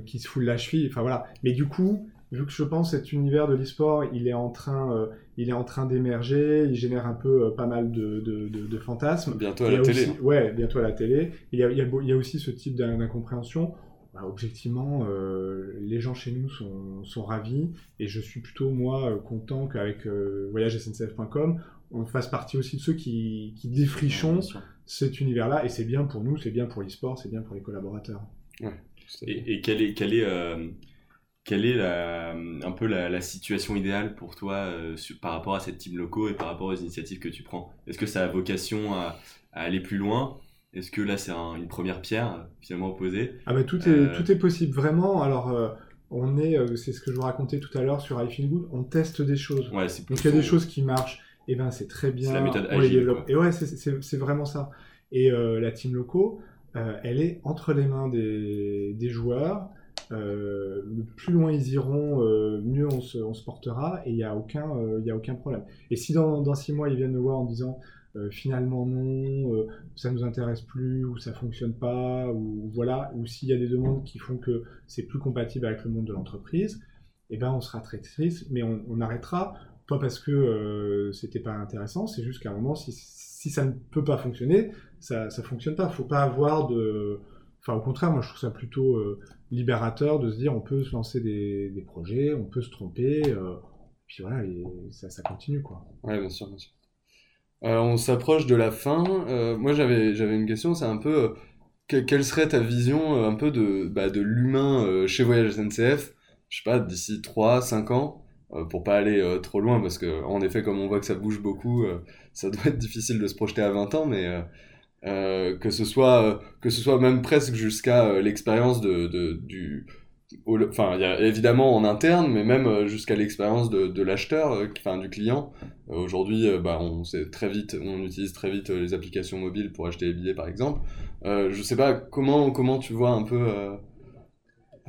qui 0.05 0.19
se 0.19 0.27
fout 0.27 0.43
la 0.43 0.57
cheville? 0.57 0.87
Enfin 0.89 1.01
voilà. 1.01 1.25
Mais 1.43 1.51
du 1.53 1.67
coup, 1.67 2.09
vu 2.31 2.45
que 2.45 2.51
je 2.51 2.63
pense 2.63 2.91
cet 2.91 3.11
univers 3.13 3.47
de 3.47 3.55
l'e-sport, 3.55 4.05
il 4.13 4.27
est 4.27 4.33
en 4.33 4.49
train, 4.49 4.93
euh, 4.95 5.07
il 5.37 5.49
est 5.49 5.53
en 5.53 5.63
train 5.63 5.85
d'émerger, 5.85 6.65
il 6.67 6.75
génère 6.75 7.05
un 7.07 7.13
peu 7.13 7.45
euh, 7.45 7.49
pas 7.51 7.67
mal 7.67 7.91
de, 7.91 8.19
de, 8.19 8.47
de- 8.49 8.67
de 8.67 8.77
fantasmes. 8.79 9.35
bientôt 9.37 9.65
à 9.65 9.71
la 9.71 9.77
télé. 9.83 10.01
aussi- 10.09 10.19
ouais, 10.21 10.51
bientôt 10.53 10.79
à 10.79 10.81
la 10.83 10.91
télé. 10.91 11.31
Il 11.51 11.59
y 11.59 11.63
a, 11.63 11.71
il 11.71 11.77
y 11.77 11.81
a 11.81 11.85
beau- 11.85 12.01
il 12.01 12.07
y 12.07 12.11
a 12.11 12.17
aussi 12.17 12.39
ce 12.39 12.51
type 12.51 12.75
d'in- 12.75 12.97
d'incompréhension. 12.97 13.73
Bah, 14.13 14.21
objectivement, 14.27 15.05
euh, 15.07 15.73
les 15.79 15.99
gens 16.01 16.15
chez 16.15 16.31
nous 16.31 16.49
sont, 16.49 17.03
sont 17.03 17.23
ravis 17.23 17.69
et 17.99 18.07
je 18.07 18.19
suis 18.19 18.39
plutôt, 18.41 18.71
moi, 18.71 19.21
content 19.25 19.67
qu'avec 19.67 20.07
euh, 20.07 20.47
voyagesncf.com, 20.51 21.59
on 21.91 22.05
fasse 22.05 22.27
partie 22.27 22.57
aussi 22.57 22.77
de 22.77 22.81
ceux 22.81 22.93
qui, 22.93 23.53
qui 23.57 23.69
défrichons 23.69 24.41
cet 24.85 25.19
univers-là 25.21 25.63
et 25.65 25.69
c'est 25.69 25.83
bien 25.85 26.03
pour 26.05 26.23
nous, 26.23 26.37
c'est 26.37 26.49
bien 26.51 26.65
pour 26.65 26.81
l'e-sport, 26.81 27.17
c'est 27.19 27.29
bien 27.29 27.41
pour 27.41 27.55
les 27.55 27.61
collaborateurs. 27.61 28.21
Et, 29.21 29.53
et 29.53 29.61
quelle 29.61 29.81
est, 29.81 29.93
quelle 29.93 30.13
est, 30.13 30.25
euh, 30.25 30.67
quelle 31.47 31.65
est 31.65 31.73
la, 31.75 32.33
un 32.33 32.71
peu 32.73 32.85
la, 32.87 33.09
la 33.09 33.21
situation 33.21 33.75
idéale 33.75 34.15
pour 34.15 34.35
toi 34.35 34.55
euh, 34.55 34.95
par 35.21 35.31
rapport 35.33 35.55
à 35.55 35.61
cette 35.61 35.79
team 35.79 35.97
locaux 35.97 36.29
et 36.29 36.35
par 36.35 36.47
rapport 36.47 36.67
aux 36.67 36.75
initiatives 36.75 37.19
que 37.19 37.29
tu 37.29 37.43
prends? 37.43 37.71
Est-ce 37.87 37.97
que 37.97 38.05
ça 38.05 38.23
a 38.23 38.27
vocation 38.27 38.93
à, 38.93 39.17
à 39.53 39.61
aller 39.63 39.79
plus 39.79 39.97
loin? 39.97 40.39
Est-ce 40.73 40.91
que 40.91 41.01
là 41.01 41.17
c'est 41.17 41.31
un- 41.31 41.55
une 41.55 41.69
première 41.69 42.01
pierre 42.01 42.33
euh, 42.33 42.43
finalement 42.61 42.91
posée 42.91 43.33
Ah 43.45 43.53
bah 43.53 43.63
tout 43.63 43.79
est, 43.79 43.87
Euh, 43.87 44.15
tout 44.17 44.31
est 44.31 44.35
possible, 44.37 44.73
vraiment. 44.75 45.23
Alors, 45.23 45.49
euh, 45.49 45.69
on 46.11 46.37
est, 46.37 46.57
c'est 46.77 46.93
ce 46.93 47.01
que 47.01 47.11
je 47.11 47.15
vous 47.15 47.23
racontais 47.23 47.59
tout 47.59 47.75
à 47.77 47.81
l'heure 47.81 48.01
sur 48.01 48.21
I 48.21 48.29
Feel 48.29 48.49
Good, 48.49 48.69
on 48.71 48.83
teste 48.83 49.21
des 49.21 49.37
choses. 49.37 49.69
Ouais, 49.73 49.87
Donc 50.09 50.19
il 50.19 50.25
y 50.25 50.27
a 50.27 50.31
des 50.31 50.43
choses 50.43 50.65
qui 50.65 50.81
marchent, 50.81 51.21
et 51.47 51.55
ben 51.55 51.71
c'est 51.71 51.87
très 51.87 52.11
bien. 52.11 52.29
C'est 52.29 52.35
la 52.35 52.41
méthode 52.41 52.67
on 52.71 52.79
les 52.79 52.89
développe. 52.89 53.25
quoi. 53.25 53.25
Et 53.29 53.35
ouais, 53.35 53.51
c'est- 53.51 54.17
vraiment 54.17 54.45
ça. 54.45 54.69
Et 55.11 55.29
la 55.31 55.71
team 55.71 55.95
loco, 55.95 56.41
euh, 56.75 56.97
elle 57.03 57.21
est 57.21 57.39
entre 57.43 57.73
les 57.73 57.87
mains 57.87 58.07
des, 58.09 58.93
des 58.93 59.09
joueurs. 59.09 59.69
Euh, 60.11 60.83
plus 61.17 61.33
loin 61.33 61.51
ils 61.51 61.69
iront, 61.73 62.23
euh, 62.23 62.61
mieux 62.63 62.87
on 62.87 63.01
se, 63.01 63.43
portera 63.43 64.01
et 64.05 64.11
il 64.11 64.15
n'y 64.15 64.23
a, 64.23 64.35
aucun, 64.35 64.69
euh, 64.77 65.01
il 65.03 65.11
a 65.11 65.15
aucun 65.15 65.35
problème. 65.35 65.63
Et 65.91 65.95
si 65.95 66.13
dans, 66.13 66.41
dans 66.41 66.55
six 66.55 66.71
mois 66.71 66.89
ils 66.89 66.95
viennent 66.95 67.11
nous 67.11 67.23
voir 67.23 67.39
en 67.39 67.45
disant 67.45 67.79
euh, 68.15 68.29
finalement 68.29 68.85
non, 68.85 69.67
ça 69.95 70.09
nous 70.11 70.23
intéresse 70.23 70.61
plus 70.61 71.03
ou 71.03 71.17
ça 71.17 71.33
fonctionne 71.33 71.73
pas 71.73 72.31
ou 72.31 72.71
voilà, 72.73 73.11
ou 73.15 73.25
s'il 73.25 73.49
y 73.49 73.53
a 73.53 73.57
des 73.57 73.67
demandes 73.67 74.03
qui 74.05 74.17
font 74.17 74.37
que 74.37 74.63
c'est 74.87 75.03
plus 75.03 75.19
compatible 75.19 75.65
avec 75.65 75.83
le 75.83 75.91
monde 75.91 76.05
de 76.05 76.13
l'entreprise, 76.13 76.79
eh 77.29 77.37
ben 77.37 77.51
on 77.51 77.59
sera 77.59 77.81
très 77.81 77.99
triste, 77.99 78.47
mais 78.49 78.63
on, 78.63 79.01
arrêtera 79.01 79.55
pas 79.89 79.99
parce 79.99 80.19
que 80.19 81.11
c'était 81.13 81.41
pas 81.41 81.51
intéressant, 81.51 82.07
c'est 82.07 82.23
juste 82.23 82.41
qu'à 82.41 82.51
un 82.51 82.53
moment 82.53 82.75
si, 82.75 83.49
ça 83.49 83.65
ne 83.65 83.71
peut 83.91 84.03
pas 84.03 84.17
fonctionner, 84.17 84.71
ça 84.99 85.29
ça 85.29 85.43
fonctionne 85.43 85.75
pas. 85.75 85.89
Faut 85.89 86.05
pas 86.05 86.23
avoir 86.23 86.67
de, 86.67 87.19
enfin 87.61 87.73
au 87.73 87.81
contraire, 87.81 88.11
moi 88.11 88.21
je 88.21 88.29
trouve 88.29 88.39
ça 88.39 88.51
plutôt 88.51 88.97
libérateur 89.51 90.19
de 90.19 90.31
se 90.31 90.37
dire 90.37 90.55
on 90.55 90.61
peut 90.61 90.83
se 90.83 90.91
lancer 90.91 91.19
des, 91.21 91.83
projets, 91.85 92.33
on 92.33 92.45
peut 92.45 92.61
se 92.61 92.69
tromper, 92.69 93.23
euh, 93.27 93.55
puis 94.07 94.23
voilà, 94.23 94.43
et 94.43 94.63
ça, 94.91 95.21
continue 95.23 95.61
quoi. 95.61 95.85
Ouais, 96.03 96.19
bien 96.19 96.29
sûr, 96.29 96.47
bien 96.47 96.57
sûr. 96.57 96.71
Euh, 97.63 97.79
on 97.79 97.97
s'approche 97.97 98.45
de 98.45 98.55
la 98.55 98.71
fin. 98.71 99.03
Euh, 99.27 99.57
moi, 99.57 99.73
j'avais 99.73 100.13
une 100.13 100.45
question, 100.45 100.73
c'est 100.75 100.85
un 100.85 100.97
peu 100.97 101.33
que- 101.87 101.97
quelle 101.97 102.23
serait 102.23 102.47
ta 102.47 102.59
vision 102.59 103.23
un 103.25 103.33
peu 103.35 103.51
de 103.51 103.87
bah, 103.87 104.09
de 104.09 104.21
l'humain 104.21 105.07
chez 105.07 105.23
Voyage 105.23 105.51
SNCF, 105.51 106.13
je 106.49 106.57
sais 106.57 106.63
pas, 106.63 106.79
d'ici 106.79 107.21
3 107.21 107.61
5 107.61 107.91
ans, 107.91 108.23
pour 108.69 108.83
pas 108.83 108.97
aller 108.97 109.39
trop 109.41 109.59
loin 109.59 109.81
parce 109.81 109.97
que 109.97 110.23
en 110.23 110.41
effet, 110.41 110.63
comme 110.63 110.79
on 110.79 110.87
voit 110.87 110.99
que 110.99 111.05
ça 111.05 111.15
bouge 111.15 111.41
beaucoup, 111.41 111.85
ça 112.33 112.49
doit 112.49 112.67
être 112.67 112.77
difficile 112.77 113.19
de 113.19 113.27
se 113.27 113.35
projeter 113.35 113.61
à 113.61 113.71
20 113.71 113.95
ans, 113.95 114.05
mais 114.05 114.43
euh, 115.05 115.57
que 115.57 115.69
ce 115.69 115.85
soit 115.85 116.23
euh, 116.23 116.37
que 116.61 116.69
ce 116.69 116.81
soit 116.81 116.99
même 116.99 117.21
presque 117.21 117.53
jusqu'à 117.53 118.05
euh, 118.05 118.21
l'expérience 118.21 118.81
de, 118.81 119.07
de 119.07 119.33
du 119.43 119.85
au- 120.45 120.59
enfin 120.67 120.95
il 120.95 121.01
y 121.01 121.05
a 121.05 121.19
évidemment 121.21 121.75
en 121.75 121.83
interne 121.85 122.31
mais 122.31 122.43
même 122.43 122.87
jusqu'à 122.87 123.15
l'expérience 123.15 123.69
de, 123.69 123.87
de 123.87 124.01
l'acheteur 124.03 124.61
enfin 124.77 124.97
du 124.97 125.09
client 125.09 125.53
aujourd'hui 125.87 126.49
bah 126.63 126.79
on 126.81 127.03
sait 127.03 127.29
très 127.29 127.49
vite 127.49 127.77
on 127.81 127.99
utilise 128.03 128.33
très 128.33 128.51
vite 128.51 128.69
les 128.69 128.93
applications 128.93 129.37
mobiles 129.37 129.71
pour 129.71 129.87
acheter 129.87 130.07
les 130.07 130.13
billets 130.13 130.35
par 130.35 130.47
exemple 130.49 130.81
euh, 131.25 131.51
je 131.51 131.61
sais 131.63 131.77
pas 131.77 131.93
comment 131.93 132.51
comment 132.51 132.79
tu 132.79 132.93
vois 132.93 133.11
un 133.11 133.23
peu 133.23 133.47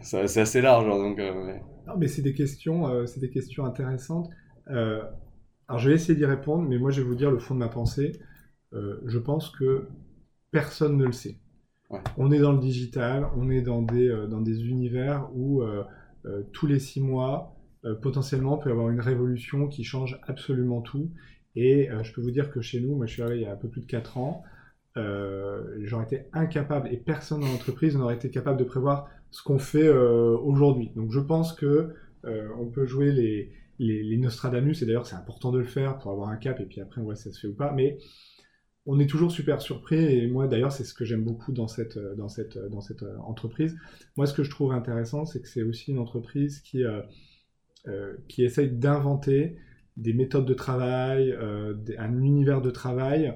c'est 0.02 0.40
assez 0.40 0.60
large 0.60 0.86
hein, 0.88 0.96
donc. 0.98 1.20
Non, 1.86 1.96
mais 1.96 2.06
c'est 2.08 2.22
des 2.22 2.34
questions, 2.34 3.06
c'est 3.06 3.20
des 3.20 3.30
questions 3.30 3.64
intéressantes. 3.64 4.30
Alors, 5.68 5.78
je 5.78 5.88
vais 5.88 5.94
essayer 5.94 6.14
d'y 6.14 6.24
répondre, 6.26 6.68
mais 6.68 6.78
moi, 6.78 6.90
je 6.90 7.00
vais 7.00 7.06
vous 7.06 7.14
dire 7.14 7.30
le 7.30 7.38
fond 7.38 7.54
de 7.54 7.60
ma 7.60 7.68
pensée. 7.68 8.12
Euh, 8.74 9.00
je 9.06 9.18
pense 9.18 9.50
que 9.50 9.86
personne 10.50 10.96
ne 10.96 11.06
le 11.06 11.12
sait. 11.12 11.36
Ouais. 11.90 12.00
On 12.16 12.30
est 12.32 12.38
dans 12.38 12.52
le 12.52 12.58
digital, 12.58 13.28
on 13.36 13.50
est 13.50 13.62
dans 13.62 13.82
des, 13.82 14.08
euh, 14.08 14.26
dans 14.26 14.40
des 14.40 14.66
univers 14.68 15.30
où 15.34 15.62
euh, 15.62 15.84
tous 16.52 16.66
les 16.66 16.78
six 16.78 17.00
mois, 17.00 17.54
potentiellement, 18.02 18.58
il 18.58 18.64
peut 18.64 18.68
y 18.68 18.72
avoir 18.72 18.90
une 18.90 19.00
révolution 19.00 19.68
qui 19.68 19.84
change 19.84 20.20
absolument 20.26 20.82
tout. 20.82 21.10
Et 21.56 21.88
je 22.02 22.12
peux 22.12 22.20
vous 22.20 22.32
dire 22.32 22.50
que 22.50 22.60
chez 22.60 22.80
nous, 22.80 22.96
moi, 22.96 23.06
je 23.06 23.12
suis 23.14 23.22
arrivé 23.22 23.40
il 23.40 23.42
y 23.44 23.46
a 23.46 23.52
un 23.52 23.56
peu 23.56 23.68
plus 23.68 23.80
de 23.80 23.86
quatre 23.86 24.18
ans, 24.18 24.42
j'aurais 24.94 26.04
été 26.04 26.24
incapable, 26.34 26.92
et 26.92 26.98
personne 26.98 27.40
dans 27.40 27.46
l'entreprise 27.46 27.96
n'aurait 27.96 28.16
été 28.16 28.30
capable 28.30 28.58
de 28.58 28.64
prévoir 28.64 29.08
ce 29.30 29.42
qu'on 29.42 29.58
fait 29.58 29.88
aujourd'hui. 29.88 30.90
Donc 30.96 31.12
je 31.12 31.20
pense 31.20 31.54
que 31.54 31.94
on 32.24 32.66
peut 32.66 32.84
jouer 32.84 33.12
les, 33.12 33.52
les, 33.78 34.02
les 34.02 34.18
Nostradamus, 34.18 34.82
et 34.82 34.86
d'ailleurs 34.86 35.06
c'est 35.06 35.16
important 35.16 35.50
de 35.50 35.58
le 35.58 35.64
faire 35.64 35.98
pour 35.98 36.10
avoir 36.10 36.28
un 36.28 36.36
cap, 36.36 36.60
et 36.60 36.66
puis 36.66 36.80
après 36.80 37.00
on 37.00 37.04
voit 37.04 37.16
si 37.16 37.22
ça 37.22 37.32
se 37.32 37.40
fait 37.40 37.48
ou 37.48 37.54
pas, 37.54 37.72
mais 37.72 37.96
on 38.90 38.98
est 38.98 39.06
toujours 39.06 39.30
super 39.30 39.60
surpris, 39.60 40.02
et 40.02 40.26
moi 40.26 40.48
d'ailleurs 40.48 40.72
c'est 40.72 40.82
ce 40.82 40.94
que 40.94 41.04
j'aime 41.04 41.22
beaucoup 41.22 41.52
dans 41.52 41.68
cette, 41.68 41.98
euh, 41.98 42.14
dans, 42.14 42.28
cette, 42.28 42.56
euh, 42.56 42.70
dans 42.70 42.80
cette 42.80 43.02
euh, 43.02 43.18
entreprise. 43.18 43.76
Moi 44.16 44.26
ce 44.26 44.32
que 44.32 44.42
je 44.42 44.50
trouve 44.50 44.72
intéressant, 44.72 45.26
c'est 45.26 45.42
que 45.42 45.48
c'est 45.48 45.62
aussi 45.62 45.92
une 45.92 45.98
entreprise 45.98 46.60
qui, 46.60 46.82
qui 48.28 48.44
essaye 48.44 48.70
d'inventer 48.70 49.56
des 49.96 50.12
méthodes 50.12 50.46
de 50.46 50.54
travail, 50.54 51.36
un 51.98 52.22
univers 52.22 52.60
de 52.60 52.70
travail 52.70 53.34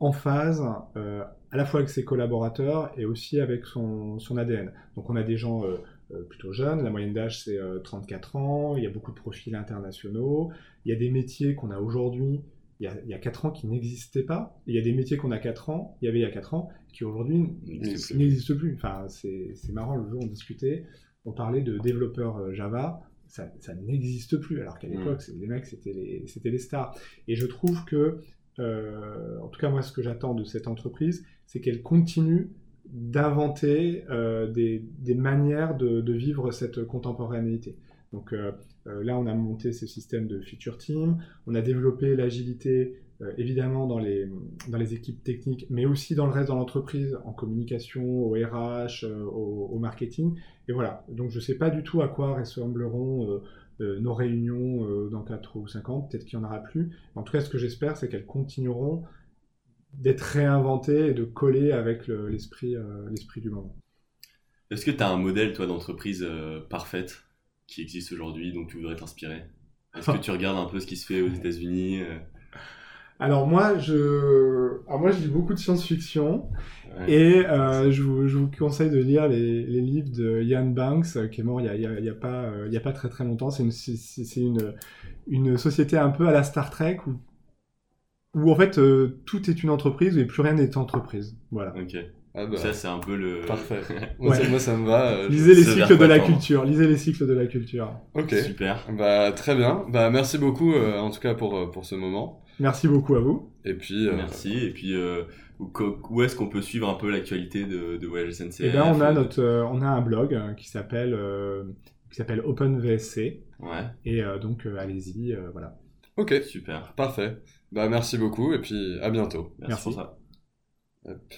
en 0.00 0.12
phase 0.12 0.60
à 0.60 1.56
la 1.56 1.64
fois 1.64 1.80
avec 1.80 1.88
ses 1.88 2.04
collaborateurs 2.04 2.92
et 2.98 3.04
aussi 3.04 3.40
avec 3.40 3.64
son, 3.64 4.18
son 4.18 4.36
ADN. 4.36 4.72
Donc 4.96 5.08
on 5.08 5.16
a 5.16 5.22
des 5.22 5.36
gens 5.36 5.62
plutôt 6.28 6.52
jeunes, 6.52 6.82
la 6.82 6.90
moyenne 6.90 7.12
d'âge 7.12 7.42
c'est 7.42 7.58
euh, 7.58 7.78
34 7.80 8.36
ans, 8.36 8.76
il 8.76 8.84
y 8.84 8.86
a 8.86 8.90
beaucoup 8.90 9.12
de 9.12 9.16
profils 9.16 9.54
internationaux, 9.54 10.50
il 10.84 10.92
y 10.92 10.94
a 10.94 10.98
des 10.98 11.10
métiers 11.10 11.54
qu'on 11.54 11.70
a 11.70 11.78
aujourd'hui, 11.78 12.42
il 12.80 12.84
y 12.84 12.86
a, 12.88 12.96
il 13.04 13.08
y 13.10 13.14
a 13.14 13.18
4 13.18 13.46
ans 13.46 13.50
qui 13.50 13.66
n'existaient 13.66 14.24
pas, 14.24 14.56
et 14.66 14.72
il 14.72 14.74
y 14.76 14.78
a 14.78 14.82
des 14.82 14.92
métiers 14.92 15.16
qu'on 15.16 15.30
a 15.30 15.38
4 15.38 15.70
ans, 15.70 15.96
il 16.02 16.06
y 16.06 16.08
avait 16.08 16.18
il 16.18 16.22
y 16.22 16.26
a 16.26 16.30
4 16.30 16.54
ans, 16.54 16.68
qui 16.92 17.04
aujourd'hui 17.04 17.44
plus. 17.66 18.14
n'existent 18.14 18.56
plus. 18.56 18.74
Enfin, 18.74 19.06
c'est 19.08 19.72
marrant, 19.72 19.96
le 19.96 20.08
jour 20.08 20.20
où 20.20 20.24
on 20.24 20.28
discutait, 20.28 20.84
on 21.24 21.32
parlait 21.32 21.62
de 21.62 21.78
développeurs 21.78 22.36
euh, 22.38 22.52
Java, 22.52 23.00
ça, 23.26 23.50
ça 23.60 23.74
n'existe 23.74 24.36
plus, 24.38 24.60
alors 24.60 24.78
qu'à 24.78 24.88
Mm. 24.88 24.92
l'époque, 24.92 25.22
les 25.38 25.46
mecs, 25.46 25.66
c'était 25.66 25.92
les, 25.92 26.24
les 26.50 26.58
stars. 26.58 26.94
Et 27.28 27.34
je 27.36 27.46
trouve 27.46 27.84
que, 27.84 28.18
euh, 28.58 29.38
en 29.40 29.48
tout 29.48 29.58
cas 29.60 29.70
moi, 29.70 29.82
ce 29.82 29.92
que 29.92 30.02
j'attends 30.02 30.34
de 30.34 30.44
cette 30.44 30.68
entreprise, 30.68 31.24
c'est 31.46 31.60
qu'elle 31.60 31.82
continue 31.82 32.50
d'inventer 32.86 34.04
euh, 34.10 34.46
des, 34.50 34.84
des 34.98 35.14
manières 35.14 35.76
de, 35.76 36.00
de 36.00 36.12
vivre 36.12 36.50
cette 36.50 36.84
contemporanéité. 36.84 37.76
Donc 38.14 38.32
euh, 38.32 38.52
euh, 38.86 39.02
là, 39.02 39.18
on 39.18 39.26
a 39.26 39.34
monté 39.34 39.72
ce 39.72 39.86
système 39.86 40.28
de 40.28 40.40
feature 40.40 40.78
team, 40.78 41.18
on 41.48 41.54
a 41.56 41.60
développé 41.60 42.14
l'agilité 42.14 42.94
euh, 43.20 43.32
évidemment 43.38 43.88
dans 43.88 43.98
les, 43.98 44.28
dans 44.68 44.78
les 44.78 44.94
équipes 44.94 45.22
techniques, 45.24 45.66
mais 45.68 45.84
aussi 45.84 46.14
dans 46.14 46.26
le 46.26 46.32
reste 46.32 46.48
de 46.48 46.54
l'entreprise, 46.54 47.18
en 47.24 47.32
communication, 47.32 48.04
au 48.04 48.34
RH, 48.34 49.04
au, 49.04 49.78
marketing. 49.80 50.36
Et 50.68 50.72
voilà, 50.72 51.04
donc 51.08 51.30
je 51.30 51.36
ne 51.36 51.42
sais 51.42 51.56
pas 51.56 51.70
du 51.70 51.82
tout 51.82 52.02
à 52.02 52.08
quoi 52.08 52.38
ressembleront 52.38 53.40
nos 53.80 54.14
réunions 54.14 55.08
dans 55.08 55.22
4 55.22 55.56
ou 55.56 55.66
5 55.66 55.88
ans, 55.90 56.00
peut-être 56.02 56.24
qu'il 56.24 56.38
n'y 56.38 56.44
en 56.44 56.48
aura 56.48 56.60
plus. 56.60 56.90
En 57.16 57.22
tout 57.22 57.32
cas, 57.32 57.40
ce 57.40 57.50
que 57.50 57.58
j'espère, 57.58 57.96
c'est 57.96 58.08
qu'elles 58.08 58.26
continueront 58.26 59.02
d'être 59.92 60.22
réinventées 60.22 61.08
et 61.08 61.14
de 61.14 61.24
coller 61.24 61.72
avec 61.72 62.06
le- 62.06 62.28
l'esprit 62.28 62.76
l'esprit 63.10 63.40
du 63.40 63.50
moment. 63.50 63.76
Est-ce 64.70 64.84
que 64.84 64.90
tu 64.92 65.02
as 65.02 65.08
un 65.10 65.18
modèle, 65.18 65.52
toi, 65.52 65.66
d'entreprise 65.66 66.26
parfaite? 66.70 67.23
Qui 67.66 67.82
existe 67.82 68.12
aujourd'hui, 68.12 68.52
dont 68.52 68.66
tu 68.66 68.76
voudrais 68.76 68.96
t'inspirer 68.96 69.42
Est-ce 69.96 70.10
que 70.10 70.18
tu 70.22 70.30
regardes 70.30 70.58
un 70.58 70.70
peu 70.70 70.80
ce 70.80 70.86
qui 70.86 70.96
se 70.96 71.06
fait 71.06 71.20
aux 71.22 71.28
États-Unis 71.28 72.02
euh, 72.02 72.18
Alors 73.18 73.46
moi, 73.46 73.78
je, 73.78 74.80
alors 74.86 75.00
moi, 75.00 75.10
je 75.12 75.20
lis 75.20 75.28
beaucoup 75.28 75.54
de 75.54 75.58
science-fiction. 75.58 76.48
ouais. 76.98 77.12
Et 77.12 77.46
euh, 77.46 77.90
je, 77.90 78.02
vous, 78.02 78.26
je 78.28 78.36
vous 78.38 78.50
conseille 78.50 78.90
de 78.90 78.98
lire 78.98 79.28
les, 79.28 79.64
les 79.64 79.80
livres 79.80 80.10
de 80.10 80.42
Ian 80.42 80.66
Banks, 80.66 81.16
euh, 81.16 81.28
qui 81.28 81.40
est 81.40 81.44
mort 81.44 81.60
il 81.60 81.66
y 81.66 82.08
a, 82.08 82.14
pas, 82.14 82.44
euh, 82.44 82.64
il 82.66 82.72
y 82.72 82.76
a 82.76 82.80
pas 82.80 82.92
très 82.92 83.08
très 83.08 83.24
longtemps. 83.24 83.50
C'est 83.50 83.62
une, 83.62 83.70
c'est- 83.72 84.40
une, 84.40 84.74
une 85.26 85.56
société 85.58 85.96
un 85.96 86.10
peu 86.10 86.28
à 86.28 86.32
la 86.32 86.42
Star 86.42 86.70
Trek 86.70 86.98
où, 87.06 87.14
où 88.34 88.50
en 88.50 88.56
fait 88.56 88.78
tout 89.24 89.48
est 89.50 89.62
une 89.62 89.70
entreprise 89.70 90.18
et 90.18 90.24
plus 90.26 90.42
rien 90.42 90.54
n'est 90.54 90.76
entreprise. 90.76 91.36
Voilà. 91.50 91.74
Ok. 91.76 91.96
Ah 92.36 92.46
bah, 92.46 92.56
Ça, 92.56 92.72
c'est 92.72 92.88
un 92.88 92.98
peu 92.98 93.14
le. 93.16 93.42
parfait 93.46 93.80
moi, 94.18 94.32
Ouais. 94.32 94.42
ça, 94.42 94.48
moi, 94.48 94.58
ça 94.58 94.76
me 94.76 94.86
va 94.86 95.12
euh, 95.12 95.28
Lisez 95.28 95.54
les 95.54 95.62
cycles 95.62 95.96
de 95.96 96.04
la 96.04 96.18
tendre. 96.18 96.30
culture. 96.32 96.64
Lisez 96.64 96.88
les 96.88 96.96
cycles 96.96 97.26
de 97.26 97.32
la 97.32 97.46
culture. 97.46 97.92
ok 98.14 98.34
Super. 98.34 98.84
bah 98.96 99.30
très 99.32 99.54
bien 99.54 99.84
bah 99.88 100.10
merci 100.10 100.38
beaucoup 100.38 100.74
euh, 100.74 100.98
en 100.98 101.10
tout 101.10 101.20
cas 101.20 101.34
pour 101.34 101.56
euh, 101.56 101.70
pour 101.70 101.84
ce 101.84 101.94
moment 101.94 102.42
Merci 102.60 102.86
beaucoup 102.88 103.14
à 103.16 103.20
vous. 103.20 103.52
et 103.64 103.74
puis 103.74 104.08
euh, 104.08 104.14
Merci. 104.16 104.56
Et 104.58 104.70
puis, 104.70 104.94
euh, 104.94 105.22
où, 105.58 106.22
est-ce 106.22 106.34
qu'on 106.36 106.48
peut 106.48 106.62
suivre 106.62 106.88
un 106.88 106.94
peu 106.94 107.10
l'actualité 107.10 107.64
de, 107.64 107.96
de 107.96 108.06
Voyage 108.06 108.32
SNCF 108.32 108.60
Et 108.60 108.70
ben 108.70 108.84
on 108.84 109.00
a 109.00 109.10
euh, 109.10 109.12
notre, 109.12 109.42
on 109.72 109.80
a 109.82 109.86
un 109.86 110.00
blog 110.00 110.36
qui 110.56 110.68
s'appelle 110.68 111.14
euh, 111.14 111.64
qui 112.10 112.16
s'appelle 112.16 112.40
OpenVSC 112.44 113.40
Ouais, 113.60 113.84
et 114.04 114.22
euh, 114.22 114.38
donc 114.38 114.66
euh, 114.66 114.76
allez-y, 114.78 115.32
euh, 115.32 115.50
voilà. 115.52 115.78
ok 116.16 116.34
super. 116.44 116.92
parfait 116.94 117.38
bah 117.72 117.88
merci 117.88 118.18
beaucoup 118.18 118.52
et 118.52 118.60
puis 118.60 118.98
à 119.00 119.10
bientôt 119.10 119.54
Merci, 119.60 119.68
Merci. 119.70 119.82
pour 119.84 119.92
ça. 119.94 120.18
Hop. 121.06 121.34